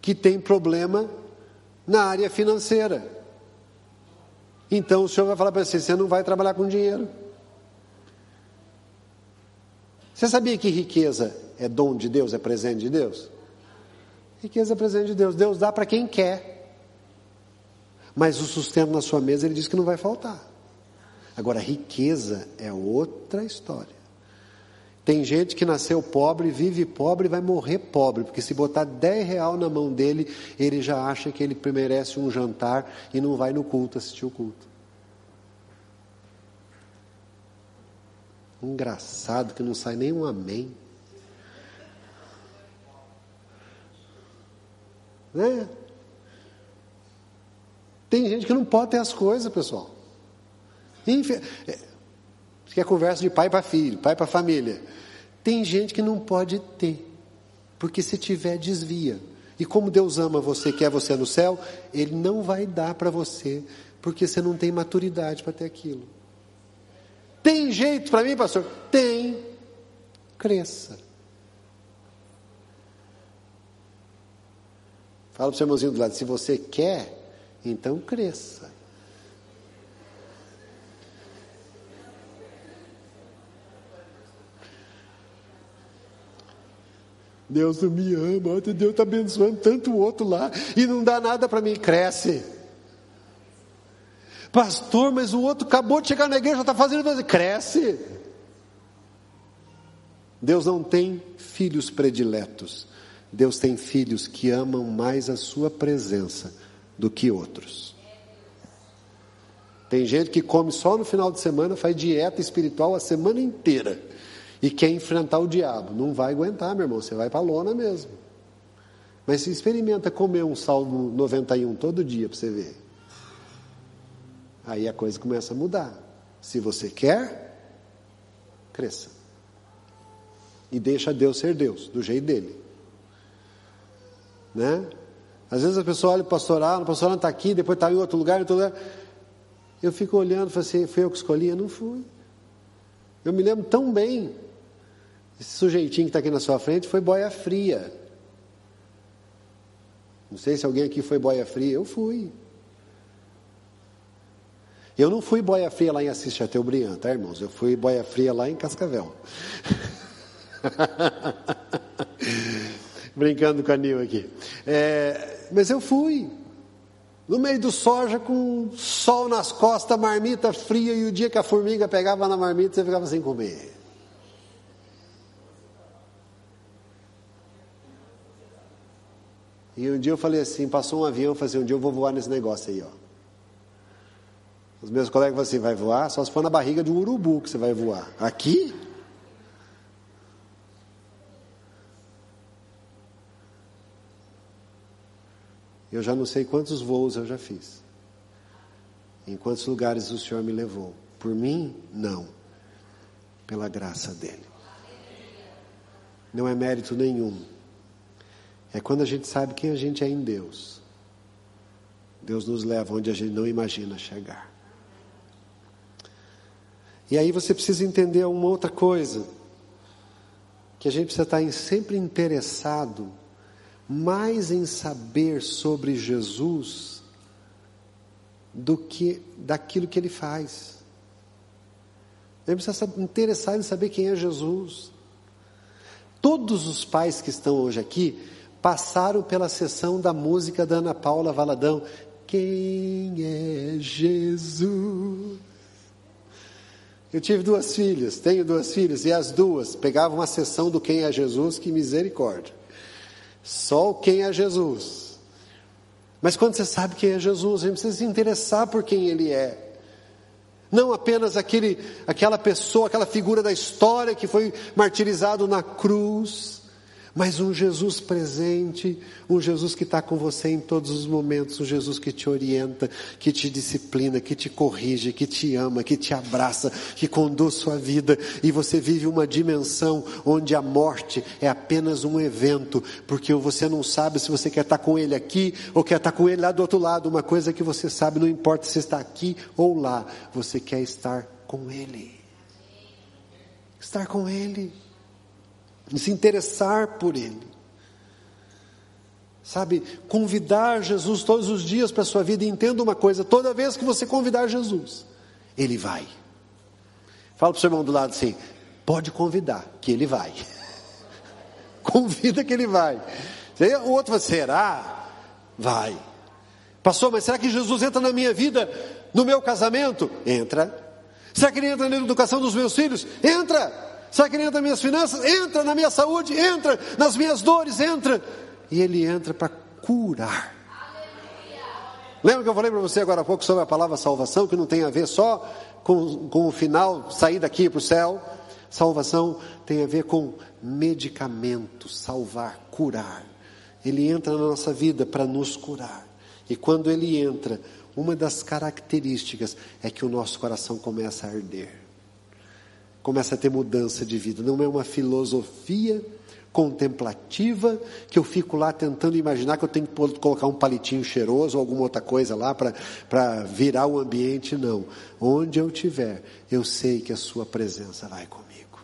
que 0.00 0.14
tem 0.14 0.40
problema 0.40 1.08
na 1.86 2.04
área 2.04 2.30
financeira. 2.30 3.20
Então 4.70 5.04
o 5.04 5.08
senhor 5.08 5.26
vai 5.26 5.36
falar 5.36 5.52
para 5.52 5.64
você: 5.64 5.80
você 5.80 5.96
não 5.96 6.06
vai 6.06 6.22
trabalhar 6.22 6.54
com 6.54 6.68
dinheiro. 6.68 7.08
Você 10.14 10.28
sabia 10.28 10.56
que 10.58 10.68
riqueza 10.68 11.34
é 11.58 11.68
dom 11.68 11.96
de 11.96 12.08
Deus, 12.08 12.34
é 12.34 12.38
presente 12.38 12.80
de 12.80 12.90
Deus? 12.90 13.30
Riqueza 14.42 14.74
é 14.74 14.76
presente 14.76 15.08
de 15.08 15.14
Deus. 15.14 15.34
Deus 15.34 15.58
dá 15.58 15.72
para 15.72 15.86
quem 15.86 16.06
quer. 16.06 16.58
Mas 18.14 18.40
o 18.40 18.44
sustento 18.44 18.90
na 18.90 19.00
sua 19.00 19.20
mesa, 19.20 19.46
ele 19.46 19.54
diz 19.54 19.68
que 19.68 19.76
não 19.76 19.84
vai 19.84 19.96
faltar. 19.96 20.46
Agora, 21.36 21.58
riqueza 21.58 22.46
é 22.58 22.72
outra 22.72 23.44
história. 23.44 23.99
Tem 25.04 25.24
gente 25.24 25.56
que 25.56 25.64
nasceu 25.64 26.02
pobre, 26.02 26.50
vive 26.50 26.84
pobre 26.84 27.26
e 27.26 27.30
vai 27.30 27.40
morrer 27.40 27.78
pobre, 27.78 28.24
porque 28.24 28.42
se 28.42 28.52
botar 28.52 28.84
10 28.84 29.26
real 29.26 29.56
na 29.56 29.68
mão 29.68 29.92
dele, 29.92 30.28
ele 30.58 30.82
já 30.82 31.02
acha 31.04 31.32
que 31.32 31.42
ele 31.42 31.58
merece 31.72 32.20
um 32.20 32.30
jantar 32.30 32.90
e 33.12 33.20
não 33.20 33.36
vai 33.36 33.52
no 33.52 33.64
culto 33.64 33.98
assistir 33.98 34.26
o 34.26 34.30
culto. 34.30 34.68
Engraçado 38.62 39.54
que 39.54 39.62
não 39.62 39.74
sai 39.74 39.96
nem 39.96 40.12
um 40.12 40.24
amém. 40.24 40.70
Né? 45.32 45.68
Tem 48.10 48.28
gente 48.28 48.44
que 48.44 48.52
não 48.52 48.64
pode 48.64 48.90
ter 48.90 48.98
as 48.98 49.12
coisas, 49.12 49.50
pessoal. 49.50 49.88
Infe... 51.06 51.40
Isso 52.70 52.74
que 52.76 52.80
é 52.80 52.84
conversa 52.84 53.20
de 53.20 53.28
pai 53.28 53.50
para 53.50 53.62
filho, 53.62 53.98
pai 53.98 54.14
para 54.14 54.28
família. 54.28 54.80
Tem 55.42 55.64
gente 55.64 55.92
que 55.92 56.00
não 56.00 56.20
pode 56.20 56.60
ter, 56.78 57.04
porque 57.80 58.00
se 58.00 58.16
tiver, 58.16 58.58
desvia. 58.58 59.18
E 59.58 59.66
como 59.66 59.90
Deus 59.90 60.20
ama 60.20 60.40
você, 60.40 60.72
quer 60.72 60.88
você 60.88 61.16
no 61.16 61.26
céu, 61.26 61.58
Ele 61.92 62.14
não 62.14 62.44
vai 62.44 62.68
dar 62.68 62.94
para 62.94 63.10
você, 63.10 63.64
porque 64.00 64.24
você 64.24 64.40
não 64.40 64.56
tem 64.56 64.70
maturidade 64.70 65.42
para 65.42 65.52
ter 65.52 65.64
aquilo. 65.64 66.08
Tem 67.42 67.72
jeito 67.72 68.08
para 68.08 68.22
mim, 68.22 68.36
pastor? 68.36 68.64
Tem. 68.88 69.44
Cresça. 70.38 70.96
Fala 75.32 75.50
para 75.50 75.54
o 75.54 75.58
seu 75.58 75.64
irmãozinho 75.64 75.90
do 75.90 75.98
lado, 75.98 76.14
se 76.14 76.24
você 76.24 76.56
quer, 76.56 77.34
então 77.64 77.98
cresça. 77.98 78.70
Deus 87.50 87.82
não 87.82 87.90
me 87.90 88.14
ama, 88.14 88.60
Deus 88.60 88.92
está 88.92 89.02
abençoando 89.02 89.56
tanto 89.56 89.90
o 89.90 89.98
outro 89.98 90.26
lá 90.26 90.52
e 90.76 90.86
não 90.86 91.02
dá 91.02 91.20
nada 91.20 91.48
para 91.48 91.60
mim, 91.60 91.74
cresce. 91.74 92.44
Pastor, 94.52 95.10
mas 95.10 95.34
o 95.34 95.40
outro 95.42 95.66
acabou 95.66 96.00
de 96.00 96.08
chegar 96.08 96.28
na 96.28 96.36
igreja, 96.36 96.60
está 96.60 96.74
fazendo 96.74 97.02
coisa. 97.02 97.22
Cresce. 97.24 97.98
Deus 100.40 100.66
não 100.66 100.82
tem 100.82 101.20
filhos 101.36 101.90
prediletos. 101.90 102.86
Deus 103.32 103.58
tem 103.58 103.76
filhos 103.76 104.28
que 104.28 104.50
amam 104.50 104.84
mais 104.84 105.28
a 105.28 105.36
sua 105.36 105.68
presença 105.68 106.54
do 106.96 107.10
que 107.10 107.32
outros. 107.32 107.96
Tem 109.88 110.06
gente 110.06 110.30
que 110.30 110.40
come 110.40 110.70
só 110.70 110.96
no 110.96 111.04
final 111.04 111.32
de 111.32 111.40
semana, 111.40 111.74
faz 111.74 111.96
dieta 111.96 112.40
espiritual 112.40 112.94
a 112.94 113.00
semana 113.00 113.40
inteira 113.40 114.00
e 114.62 114.70
quer 114.70 114.88
enfrentar 114.88 115.38
o 115.38 115.46
diabo. 115.46 115.94
Não 115.94 116.12
vai 116.12 116.32
aguentar, 116.32 116.74
meu 116.74 116.84
irmão, 116.84 117.00
você 117.00 117.14
vai 117.14 117.30
para 117.30 117.40
lona 117.40 117.74
mesmo. 117.74 118.10
Mas 119.26 119.42
se 119.42 119.50
experimenta 119.50 120.10
comer 120.10 120.44
um 120.44 120.56
salmo 120.56 121.10
91 121.16 121.74
todo 121.76 122.04
dia 122.04 122.28
para 122.28 122.36
você 122.36 122.50
ver. 122.50 122.76
Aí 124.66 124.88
a 124.88 124.92
coisa 124.92 125.18
começa 125.18 125.54
a 125.54 125.56
mudar. 125.56 125.92
Se 126.40 126.60
você 126.60 126.90
quer, 126.90 127.58
cresça. 128.72 129.10
E 130.70 130.78
deixa 130.78 131.12
Deus 131.12 131.38
ser 131.38 131.54
Deus, 131.54 131.88
do 131.88 132.02
jeito 132.02 132.24
dele. 132.24 132.60
Né? 134.54 134.86
Às 135.50 135.62
vezes 135.62 135.78
a 135.78 135.84
pessoa 135.84 136.12
olha 136.12 136.22
o 136.22 136.26
pastoral, 136.26 136.82
o 136.82 136.86
pastoral 136.86 137.16
está 137.16 137.28
aqui, 137.28 137.54
depois 137.54 137.76
está 137.76 137.90
em 137.90 137.96
outro 137.96 138.16
lugar, 138.16 138.36
em 138.36 138.40
outro 138.40 138.54
lugar. 138.54 138.72
Eu 139.82 139.92
fico 139.92 140.16
olhando 140.16 140.48
e 140.48 140.52
falo 140.52 140.64
assim, 140.64 140.86
foi 140.86 141.04
eu 141.04 141.10
que 141.10 141.16
escolhi? 141.16 141.48
Eu 141.48 141.56
não 141.56 141.68
fui. 141.68 142.04
Eu 143.24 143.32
me 143.32 143.42
lembro 143.42 143.64
tão 143.64 143.92
bem. 143.92 144.34
Esse 145.40 145.56
sujeitinho 145.56 146.06
que 146.06 146.10
está 146.10 146.18
aqui 146.18 146.30
na 146.30 146.38
sua 146.38 146.58
frente 146.58 146.86
foi 146.86 147.00
boia 147.00 147.30
fria. 147.30 147.90
Não 150.30 150.36
sei 150.36 150.58
se 150.58 150.66
alguém 150.66 150.84
aqui 150.84 151.00
foi 151.00 151.18
boia 151.18 151.46
fria, 151.46 151.72
eu 151.72 151.84
fui. 151.84 152.30
Eu 154.98 155.08
não 155.08 155.22
fui 155.22 155.40
boia 155.40 155.70
fria 155.70 155.94
lá 155.94 156.04
em 156.04 156.10
Assis 156.10 156.34
Chateaubriand, 156.34 156.96
tá, 156.96 157.10
irmãos? 157.10 157.40
Eu 157.40 157.48
fui 157.48 157.74
boia 157.74 158.04
fria 158.04 158.34
lá 158.34 158.50
em 158.50 158.54
Cascavel. 158.54 159.14
Brincando 163.16 163.62
com 163.62 163.72
a 163.72 163.76
Nil 163.78 164.02
aqui. 164.02 164.28
É, 164.66 165.48
mas 165.50 165.70
eu 165.70 165.80
fui. 165.80 166.30
No 167.26 167.38
meio 167.38 167.58
do 167.58 167.72
soja, 167.72 168.18
com 168.18 168.70
sol 168.76 169.26
nas 169.26 169.52
costas, 169.52 169.98
marmita 169.98 170.52
fria, 170.52 170.92
e 170.92 171.06
o 171.06 171.12
dia 171.12 171.30
que 171.30 171.38
a 171.38 171.42
formiga 171.42 171.88
pegava 171.88 172.28
na 172.28 172.36
marmita, 172.36 172.74
você 172.74 172.84
ficava 172.84 173.06
sem 173.06 173.22
comer. 173.22 173.79
E 179.80 179.90
um 179.90 179.98
dia 179.98 180.12
eu 180.12 180.18
falei 180.18 180.42
assim, 180.42 180.68
passou 180.68 181.00
um 181.00 181.04
avião, 181.06 181.30
eu 181.30 181.34
falei 181.34 181.48
assim, 181.48 181.58
um 181.58 181.64
dia 181.64 181.74
eu 181.74 181.80
vou 181.80 181.90
voar 181.90 182.12
nesse 182.12 182.28
negócio 182.28 182.70
aí, 182.70 182.82
ó. 182.82 182.90
Os 184.82 184.90
meus 184.90 185.08
colegas 185.08 185.32
falam 185.32 185.42
assim: 185.42 185.58
vai 185.58 185.74
voar? 185.74 186.10
Só 186.10 186.22
se 186.22 186.30
for 186.30 186.42
na 186.42 186.50
barriga 186.50 186.84
de 186.84 186.90
um 186.90 186.98
urubu 186.98 187.40
que 187.40 187.48
você 187.48 187.56
vai 187.56 187.72
voar. 187.72 188.06
Aqui? 188.20 188.74
Eu 195.90 196.02
já 196.02 196.14
não 196.14 196.26
sei 196.26 196.44
quantos 196.44 196.82
voos 196.82 197.16
eu 197.16 197.24
já 197.24 197.38
fiz. 197.38 197.82
Em 199.26 199.34
quantos 199.34 199.66
lugares 199.66 200.10
o 200.10 200.18
Senhor 200.18 200.44
me 200.44 200.52
levou. 200.52 200.92
Por 201.18 201.34
mim, 201.34 201.74
não. 201.90 202.28
Pela 203.46 203.66
graça 203.66 204.12
dele. 204.12 204.44
Não 206.34 206.46
é 206.46 206.54
mérito 206.54 206.94
nenhum. 206.94 207.59
É 208.72 208.80
quando 208.80 209.02
a 209.02 209.06
gente 209.06 209.26
sabe 209.26 209.54
quem 209.54 209.70
a 209.70 209.76
gente 209.76 210.04
é 210.04 210.08
em 210.08 210.20
Deus. 210.20 210.80
Deus 212.22 212.46
nos 212.46 212.64
leva 212.64 212.94
onde 212.94 213.10
a 213.10 213.14
gente 213.14 213.32
não 213.32 213.46
imagina 213.46 213.98
chegar. 213.98 214.50
E 217.10 217.18
aí 217.18 217.32
você 217.32 217.52
precisa 217.52 217.84
entender 217.84 218.24
uma 218.24 218.46
outra 218.46 218.70
coisa, 218.70 219.26
que 220.78 220.86
a 220.86 220.92
gente 220.92 221.06
precisa 221.06 221.24
estar 221.24 221.52
sempre 221.52 221.96
interessado 221.96 223.12
mais 223.88 224.52
em 224.52 224.64
saber 224.64 225.42
sobre 225.42 225.96
Jesus 225.96 227.02
do 228.54 228.76
que 228.76 229.20
daquilo 229.36 229.88
que 229.88 229.98
ele 229.98 230.08
faz. 230.08 230.78
A 232.46 232.50
gente 232.50 232.62
precisa 232.62 232.84
estar 232.84 233.02
interessado 233.02 233.58
em 233.58 233.62
saber 233.62 233.88
quem 233.88 234.08
é 234.08 234.14
Jesus. 234.14 234.92
Todos 236.22 236.68
os 236.68 236.84
pais 236.84 237.20
que 237.20 237.30
estão 237.30 237.56
hoje 237.56 237.80
aqui 237.80 238.16
passaram 238.60 239.22
pela 239.22 239.48
sessão 239.48 240.00
da 240.00 240.12
música 240.12 240.66
da 240.66 240.76
Ana 240.76 240.94
Paula 240.94 241.32
Valadão. 241.32 241.82
Quem 242.26 243.14
é 243.18 243.78
Jesus? 243.78 245.38
Eu 247.12 247.20
tive 247.20 247.42
duas 247.42 247.74
filhas, 247.74 248.18
tenho 248.18 248.44
duas 248.44 248.72
filhas, 248.72 249.04
e 249.04 249.12
as 249.12 249.32
duas 249.32 249.74
pegavam 249.74 250.22
a 250.22 250.26
sessão 250.26 250.70
do 250.70 250.80
Quem 250.80 251.02
é 251.02 251.10
Jesus, 251.10 251.58
que 251.58 251.72
misericórdia. 251.72 252.54
Só 253.42 253.90
o 253.90 253.94
Quem 253.94 254.22
é 254.22 254.32
Jesus. 254.32 255.10
Mas 256.22 256.36
quando 256.36 256.54
você 256.54 256.64
sabe 256.64 256.96
quem 256.96 257.12
é 257.12 257.18
Jesus, 257.18 257.62
a 257.62 257.66
gente 257.66 257.80
precisa 257.80 257.96
se 257.96 258.04
interessar 258.04 258.66
por 258.66 258.82
quem 258.82 259.08
Ele 259.08 259.30
é. 259.30 259.70
Não 260.70 260.92
apenas 260.92 261.36
aquele, 261.36 261.78
aquela 262.06 262.38
pessoa, 262.38 262.86
aquela 262.86 263.06
figura 263.06 263.42
da 263.42 263.50
história 263.50 264.14
que 264.14 264.26
foi 264.26 264.52
martirizado 264.76 265.48
na 265.48 265.62
cruz, 265.62 266.59
mas 267.14 267.40
um 267.40 267.52
Jesus 267.52 267.98
presente, 267.98 268.98
um 269.28 269.40
Jesus 269.40 269.74
que 269.74 269.82
está 269.82 270.00
com 270.00 270.16
você 270.16 270.48
em 270.48 270.60
todos 270.60 270.90
os 270.90 271.06
momentos, 271.06 271.58
um 271.60 271.64
Jesus 271.64 271.98
que 271.98 272.12
te 272.12 272.28
orienta, 272.28 272.88
que 273.18 273.32
te 273.32 273.50
disciplina, 273.50 274.20
que 274.20 274.34
te 274.34 274.48
corrige, 274.48 275.12
que 275.12 275.26
te 275.26 275.56
ama, 275.56 275.82
que 275.82 275.96
te 275.96 276.14
abraça, 276.14 276.70
que 276.94 277.08
conduz 277.08 277.54
sua 277.54 277.76
vida 277.76 278.16
e 278.42 278.52
você 278.52 278.80
vive 278.80 279.06
uma 279.06 279.26
dimensão 279.26 280.04
onde 280.24 280.54
a 280.54 280.62
morte 280.62 281.24
é 281.40 281.48
apenas 281.48 282.04
um 282.04 282.20
evento, 282.20 282.82
porque 283.06 283.34
você 283.34 283.68
não 283.68 283.82
sabe 283.82 284.20
se 284.20 284.30
você 284.30 284.48
quer 284.48 284.62
estar 284.62 284.78
com 284.78 284.98
ele 284.98 285.14
aqui 285.14 285.54
ou 285.74 285.82
quer 285.82 285.96
estar 285.96 286.12
com 286.12 286.28
ele 286.28 286.42
lá 286.42 286.52
do 286.52 286.62
outro 286.62 286.78
lado. 286.78 287.08
Uma 287.08 287.22
coisa 287.22 287.52
que 287.52 287.62
você 287.62 287.90
sabe, 287.90 288.20
não 288.20 288.28
importa 288.28 288.66
se 288.66 288.78
está 288.78 288.98
aqui 288.98 289.36
ou 289.56 289.78
lá, 289.78 290.06
você 290.32 290.60
quer 290.60 290.80
estar 290.80 291.26
com 291.46 291.70
ele. 291.70 292.12
Estar 293.80 294.06
com 294.06 294.28
ele 294.28 294.72
se 295.98 296.10
interessar 296.10 296.98
por 296.98 297.16
Ele. 297.16 297.50
Sabe, 299.42 299.80
convidar 300.08 300.80
Jesus 300.82 301.24
todos 301.24 301.48
os 301.48 301.62
dias 301.62 301.90
para 301.90 302.02
a 302.02 302.06
sua 302.06 302.22
vida. 302.22 302.44
E 302.44 302.48
entenda 302.48 302.82
uma 302.82 302.94
coisa: 302.94 303.24
toda 303.24 303.52
vez 303.52 303.76
que 303.76 303.84
você 303.84 304.06
convidar 304.06 304.46
Jesus, 304.46 305.04
Ele 305.58 305.76
vai. 305.76 306.06
Fala 307.36 307.52
para 307.52 307.58
o 307.58 307.60
seu 307.60 307.68
irmão 307.68 307.82
do 307.82 307.90
lado 307.90 308.10
assim: 308.10 308.36
pode 308.86 309.10
convidar, 309.10 309.64
que 309.80 309.90
Ele 309.90 310.06
vai. 310.06 310.32
Convida 311.82 312.44
que 312.44 312.52
Ele 312.52 312.66
vai. 312.66 313.00
O 313.84 313.90
outro 313.90 314.12
vai, 314.12 314.20
será? 314.20 315.08
Vai. 315.58 315.96
Pastor, 316.82 317.10
mas 317.10 317.24
será 317.24 317.36
que 317.36 317.50
Jesus 317.50 317.82
entra 317.82 318.00
na 318.00 318.12
minha 318.12 318.32
vida, 318.32 318.70
no 319.12 319.24
meu 319.24 319.42
casamento? 319.42 320.10
Entra. 320.24 320.72
Será 321.34 321.50
que 321.50 321.58
Ele 321.58 321.68
entra 321.68 321.88
na 321.88 321.96
educação 321.96 322.40
dos 322.40 322.54
meus 322.54 322.74
filhos? 322.74 323.06
Entra. 323.22 323.90
Será 324.10 324.28
que 324.28 324.36
ele 324.36 324.42
entra 324.42 324.60
nas 324.60 324.62
minhas 324.62 324.80
finanças? 324.82 325.24
Entra 325.24 325.62
na 325.62 325.74
minha 325.74 325.90
saúde, 325.90 326.36
entra 326.36 326.78
nas 326.98 327.16
minhas 327.16 327.42
dores, 327.42 327.78
entra. 327.78 328.22
E 328.70 328.80
ele 328.80 329.04
entra 329.04 329.32
para 329.32 329.48
curar. 329.48 330.54
Lembra 332.22 332.42
que 332.42 332.48
eu 332.48 332.54
falei 332.54 332.70
para 332.70 332.80
você 332.80 333.00
agora 333.00 333.22
há 333.22 333.24
pouco 333.24 333.44
sobre 333.44 333.62
a 333.62 333.66
palavra 333.66 333.96
salvação, 333.96 334.46
que 334.46 334.56
não 334.56 334.66
tem 334.66 334.82
a 334.82 334.90
ver 334.90 335.06
só 335.06 335.48
com, 335.82 336.28
com 336.28 336.46
o 336.46 336.52
final, 336.52 337.10
sair 337.10 337.38
daqui 337.38 337.70
para 337.70 337.78
o 337.78 337.80
céu? 337.80 338.20
Salvação 338.68 339.38
tem 339.64 339.82
a 339.82 339.86
ver 339.86 340.04
com 340.04 340.34
medicamento, 340.62 341.88
salvar, 341.88 342.68
curar. 342.70 343.24
Ele 343.84 344.08
entra 344.08 344.32
na 344.34 344.38
nossa 344.38 344.72
vida 344.72 345.06
para 345.06 345.24
nos 345.24 345.56
curar. 345.56 346.06
E 346.48 346.56
quando 346.56 346.90
ele 346.90 347.16
entra, 347.16 347.60
uma 347.96 348.14
das 348.14 348.42
características 348.42 349.56
é 349.82 349.90
que 349.90 350.04
o 350.04 350.08
nosso 350.08 350.38
coração 350.38 350.76
começa 350.78 351.26
a 351.26 351.30
arder 351.30 351.79
começa 353.02 353.34
a 353.34 353.38
ter 353.38 353.50
mudança 353.50 354.04
de 354.04 354.18
vida. 354.18 354.42
Não 354.42 354.62
é 354.62 354.68
uma 354.68 354.84
filosofia 354.84 356.04
contemplativa 356.52 357.80
que 358.10 358.18
eu 358.18 358.24
fico 358.24 358.56
lá 358.56 358.72
tentando 358.72 359.16
imaginar 359.16 359.56
que 359.56 359.64
eu 359.64 359.68
tenho 359.68 359.86
que 359.86 360.18
colocar 360.18 360.46
um 360.46 360.54
palitinho 360.54 361.04
cheiroso 361.04 361.56
ou 361.56 361.60
alguma 361.60 361.82
outra 361.82 362.02
coisa 362.02 362.34
lá 362.34 362.54
para 362.54 363.44
virar 363.44 363.86
o 363.86 363.98
ambiente. 363.98 364.56
Não. 364.56 364.84
Onde 365.20 365.58
eu 365.58 365.68
estiver, 365.68 366.22
eu 366.50 366.64
sei 366.64 367.00
que 367.00 367.12
a 367.12 367.16
Sua 367.16 367.46
presença 367.46 368.08
vai 368.08 368.26
comigo. 368.26 368.78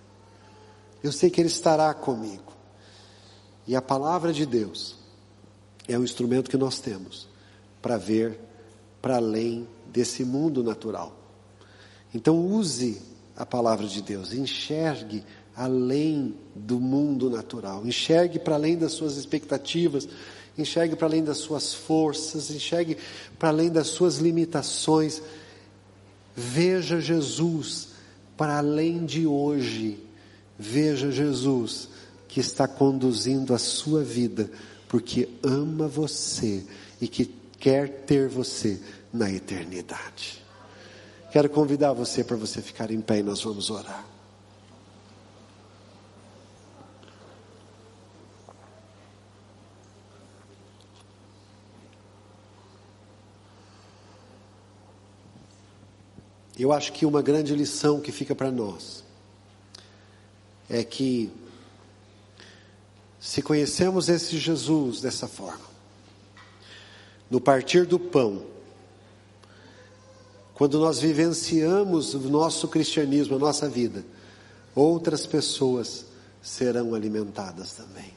Eu 1.03 1.13
sei 1.13 1.29
que 1.29 1.41
Ele 1.41 1.49
estará 1.49 1.93
comigo. 1.93 2.53
E 3.67 3.75
a 3.75 3.83
palavra 3.83 4.33
de 4.33 4.47
Deus 4.47 4.97
é 5.89 5.99
o 5.99 6.05
instrumento 6.05 6.51
que 6.51 6.57
nós 6.57 6.79
temos 6.79 7.29
para 7.83 7.97
ver 7.97 8.39
para 9.03 9.17
além 9.17 9.69
desse 9.87 10.25
mundo 10.25 10.63
natural. 10.63 11.13
Então 12.15 12.45
use 12.47 13.01
a 13.37 13.45
palavra 13.45 13.87
de 13.87 14.01
Deus, 14.03 14.33
enxergue 14.33 15.23
além 15.55 16.35
do 16.55 16.81
mundo 16.81 17.31
natural, 17.31 17.87
enxergue 17.87 18.39
para 18.39 18.55
além 18.55 18.77
das 18.77 18.93
suas 18.93 19.17
expectativas, 19.17 20.09
enxergue 20.57 20.97
para 20.97 21.07
além 21.07 21.23
das 21.23 21.39
suas 21.39 21.75
forças, 21.75 22.51
enxergue 22.51 22.97
para 23.39 23.51
além 23.51 23.71
das 23.71 23.89
suas 23.89 24.17
limitações. 24.17 25.23
Veja 26.35 27.01
Jesus 27.01 27.89
para 28.37 28.59
além 28.59 29.05
de 29.05 29.27
hoje. 29.27 29.99
Veja 30.59 31.11
Jesus 31.11 31.89
que 32.29 32.41
está 32.41 32.67
conduzindo 32.67 33.55
a 33.55 33.59
sua 33.59 34.03
vida, 34.03 34.51
porque 34.89 35.29
ama 35.43 35.87
você 35.87 36.65
e 37.01 37.09
que 37.09 37.35
quer 37.59 38.05
ter 38.05 38.29
você 38.29 38.81
na 39.13 39.31
eternidade. 39.31 40.46
Quero 41.37 41.51
convidar 41.51 41.93
você 41.93 42.25
para 42.25 42.35
você 42.35 42.63
ficar 42.63 42.91
em 42.91 42.99
pé 42.99 43.19
e 43.19 43.23
nós 43.23 43.43
vamos 43.43 43.69
orar. 43.69 44.07
Eu 56.59 56.73
acho 56.73 56.91
que 56.95 57.05
uma 57.05 57.21
grande 57.21 57.55
lição 57.55 58.01
que 58.01 58.11
fica 58.11 58.35
para 58.35 58.51
nós 58.51 59.05
é 60.71 60.83
que 60.83 61.31
se 63.21 63.43
conhecemos 63.43 64.09
esse 64.09 64.39
Jesus 64.39 65.03
dessa 65.03 65.29
forma, 65.29 65.67
no 67.31 67.43
partir 67.43 67.85
do 67.85 67.99
pão, 68.01 68.56
quando 70.57 70.79
nós 70.79 70.99
vivenciamos 70.99 72.15
o 72.15 72.19
nosso 72.19 72.67
cristianismo, 72.67 73.37
a 73.37 73.39
nossa 73.39 73.69
vida, 73.69 74.03
outras 74.75 75.27
pessoas 75.27 76.07
serão 76.41 76.95
alimentadas 76.95 77.75
também. 77.75 78.15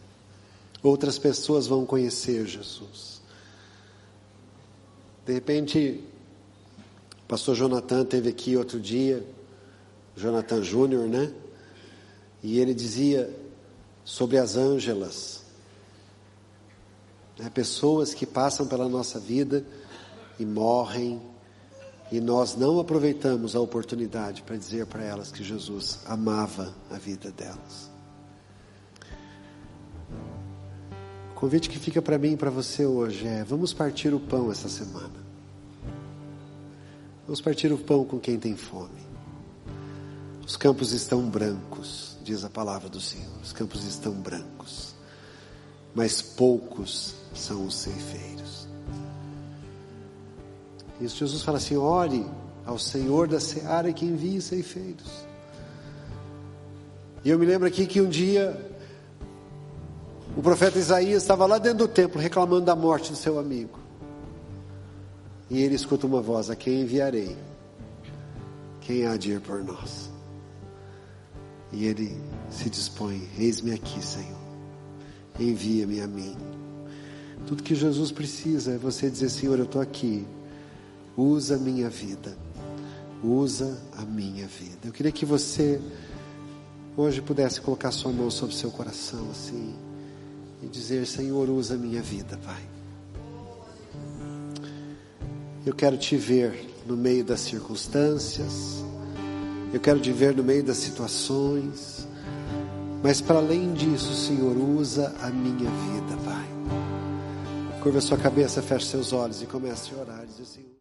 Outras 0.82 1.20
pessoas 1.20 1.68
vão 1.68 1.86
conhecer 1.86 2.48
Jesus. 2.48 3.22
De 5.26 5.34
repente, 5.34 6.02
o 7.24 7.28
pastor 7.28 7.56
Jonathan 7.56 8.06
teve 8.06 8.30
aqui 8.30 8.56
outro 8.56 8.80
dia, 8.80 9.22
Jonathan 10.16 10.64
Júnior, 10.64 11.10
né? 11.10 11.34
E 12.42 12.58
ele 12.58 12.74
dizia 12.74 13.30
sobre 14.06 14.38
as 14.38 14.56
ângelas, 14.56 15.44
né? 17.38 17.50
pessoas 17.50 18.14
que 18.14 18.26
passam 18.26 18.66
pela 18.66 18.88
nossa 18.88 19.20
vida 19.20 19.66
e 20.40 20.46
morrem 20.46 21.22
e 22.12 22.20
nós 22.20 22.56
não 22.56 22.80
aproveitamos 22.80 23.56
a 23.56 23.60
oportunidade 23.60 24.42
para 24.42 24.58
dizer 24.58 24.86
para 24.88 25.04
elas 25.04 25.32
que 25.32 25.44
Jesus 25.44 26.00
amava 26.06 26.74
a 26.90 26.98
vida 26.98 27.32
delas. 27.32 27.90
O 31.32 31.40
convite 31.40 31.70
que 31.70 31.80
fica 31.80 32.02
para 32.02 32.18
mim 32.18 32.34
e 32.34 32.38
para 32.38 32.50
você 32.50 32.86
hoje 32.86 33.28
é: 33.28 33.44
vamos 33.44 33.74
partir 33.74 34.14
o 34.14 34.20
pão 34.20 34.52
essa 34.52 34.68
semana. 34.68 35.30
Vamos 37.26 37.42
partir 37.42 37.72
o 37.72 37.78
pão 37.78 38.04
com 38.04 38.20
quem 38.20 38.40
tem 38.40 38.56
fome. 38.56 39.08
Os 40.46 40.58
campos 40.58 40.94
estão 40.94 41.30
brancos, 41.30 42.18
diz 42.24 42.44
a 42.44 42.50
palavra 42.50 42.90
do 42.90 43.00
Senhor. 43.00 43.38
Os 43.44 43.54
campos 43.54 43.84
estão 43.86 44.14
brancos, 44.14 44.96
mas 45.94 46.24
poucos 46.24 47.14
são 47.36 47.68
os 47.68 47.76
ceifeiros. 47.76 48.69
Isso 51.00 51.18
Jesus 51.18 51.42
fala 51.42 51.58
assim: 51.58 51.78
ore 51.78 52.26
ao 52.66 52.78
Senhor 52.78 53.28
da 53.28 53.40
seara 53.40 53.92
que 53.94 54.06
envie 54.06 54.42
ceifeiros. 54.42 55.28
E 57.24 57.30
eu 57.30 57.40
me 57.40 57.46
lembro 57.46 57.68
aqui 57.68 57.86
que 57.86 58.02
um 58.02 58.08
dia 58.08 58.58
o 60.38 60.42
profeta 60.42 60.78
Isaías 60.78 61.24
estava 61.24 61.46
lá 61.46 61.58
dentro 61.58 61.80
do 61.80 61.88
templo 61.88 62.22
reclamando 62.22 62.62
da 62.62 62.76
morte 62.76 63.12
do 63.12 63.18
seu 63.18 63.40
amigo. 63.40 63.80
E 65.50 65.62
ele 65.62 65.76
escuta 65.76 66.06
uma 66.06 66.22
voz: 66.22 66.50
A 66.50 66.56
quem 66.56 66.82
enviarei? 66.82 67.36
Quem 68.82 69.06
há 69.06 69.18
de 69.18 69.32
ir 69.34 69.42
por 69.42 69.64
nós? 69.64 70.10
E 71.72 71.86
ele 71.86 72.22
se 72.50 72.70
dispõe: 72.70 73.28
Eis-me 73.38 73.74
aqui, 73.74 74.04
Senhor. 74.04 74.40
Envia-me 75.40 76.02
a 76.02 76.08
mim. 76.08 76.36
Tudo 77.48 77.64
que 77.64 77.74
Jesus 77.74 78.12
precisa 78.12 78.74
é 78.74 78.78
você 78.78 79.10
dizer: 79.10 79.30
Senhor, 79.30 79.58
eu 79.58 79.66
estou 79.66 79.82
aqui. 79.82 80.26
Usa 81.20 81.56
a 81.56 81.58
minha 81.58 81.90
vida. 81.90 82.38
Usa 83.22 83.78
a 83.98 84.04
minha 84.04 84.48
vida. 84.48 84.80
Eu 84.86 84.94
queria 84.94 85.12
que 85.12 85.26
você 85.26 85.82
hoje 86.96 87.22
pudesse 87.22 87.60
colocar 87.60 87.92
sua 87.92 88.14
mão 88.14 88.32
sobre 88.32 88.56
seu 88.56 88.72
coração 88.72 89.30
assim 89.30 89.76
e 90.64 90.68
dizer: 90.68 91.06
Senhor, 91.06 91.50
usa 91.50 91.74
a 91.74 91.78
minha 91.78 92.02
vida, 92.02 92.40
Pai. 92.46 92.62
Eu 95.66 95.76
quero 95.76 95.98
te 95.98 96.16
ver 96.16 96.58
no 96.88 96.96
meio 96.96 97.26
das 97.26 97.42
circunstâncias, 97.42 98.82
eu 99.74 99.80
quero 99.82 100.00
te 100.00 100.14
ver 100.14 100.34
no 100.34 100.44
meio 100.44 100.64
das 100.64 100.78
situações, 100.78 102.08
mas 103.04 103.20
para 103.20 103.40
além 103.40 103.74
disso, 103.74 104.14
Senhor, 104.16 104.56
usa 104.56 105.14
a 105.22 105.30
minha 105.30 105.70
vida, 105.70 106.18
Pai. 106.24 107.80
Curva 107.84 108.00
sua 108.00 108.18
cabeça, 108.18 108.62
feche 108.62 108.86
seus 108.86 109.12
olhos 109.12 109.42
e 109.42 109.46
comece 109.46 109.94
a 109.94 109.98
orar. 109.98 110.26
Diz 110.26 110.40
assim. 110.40 110.70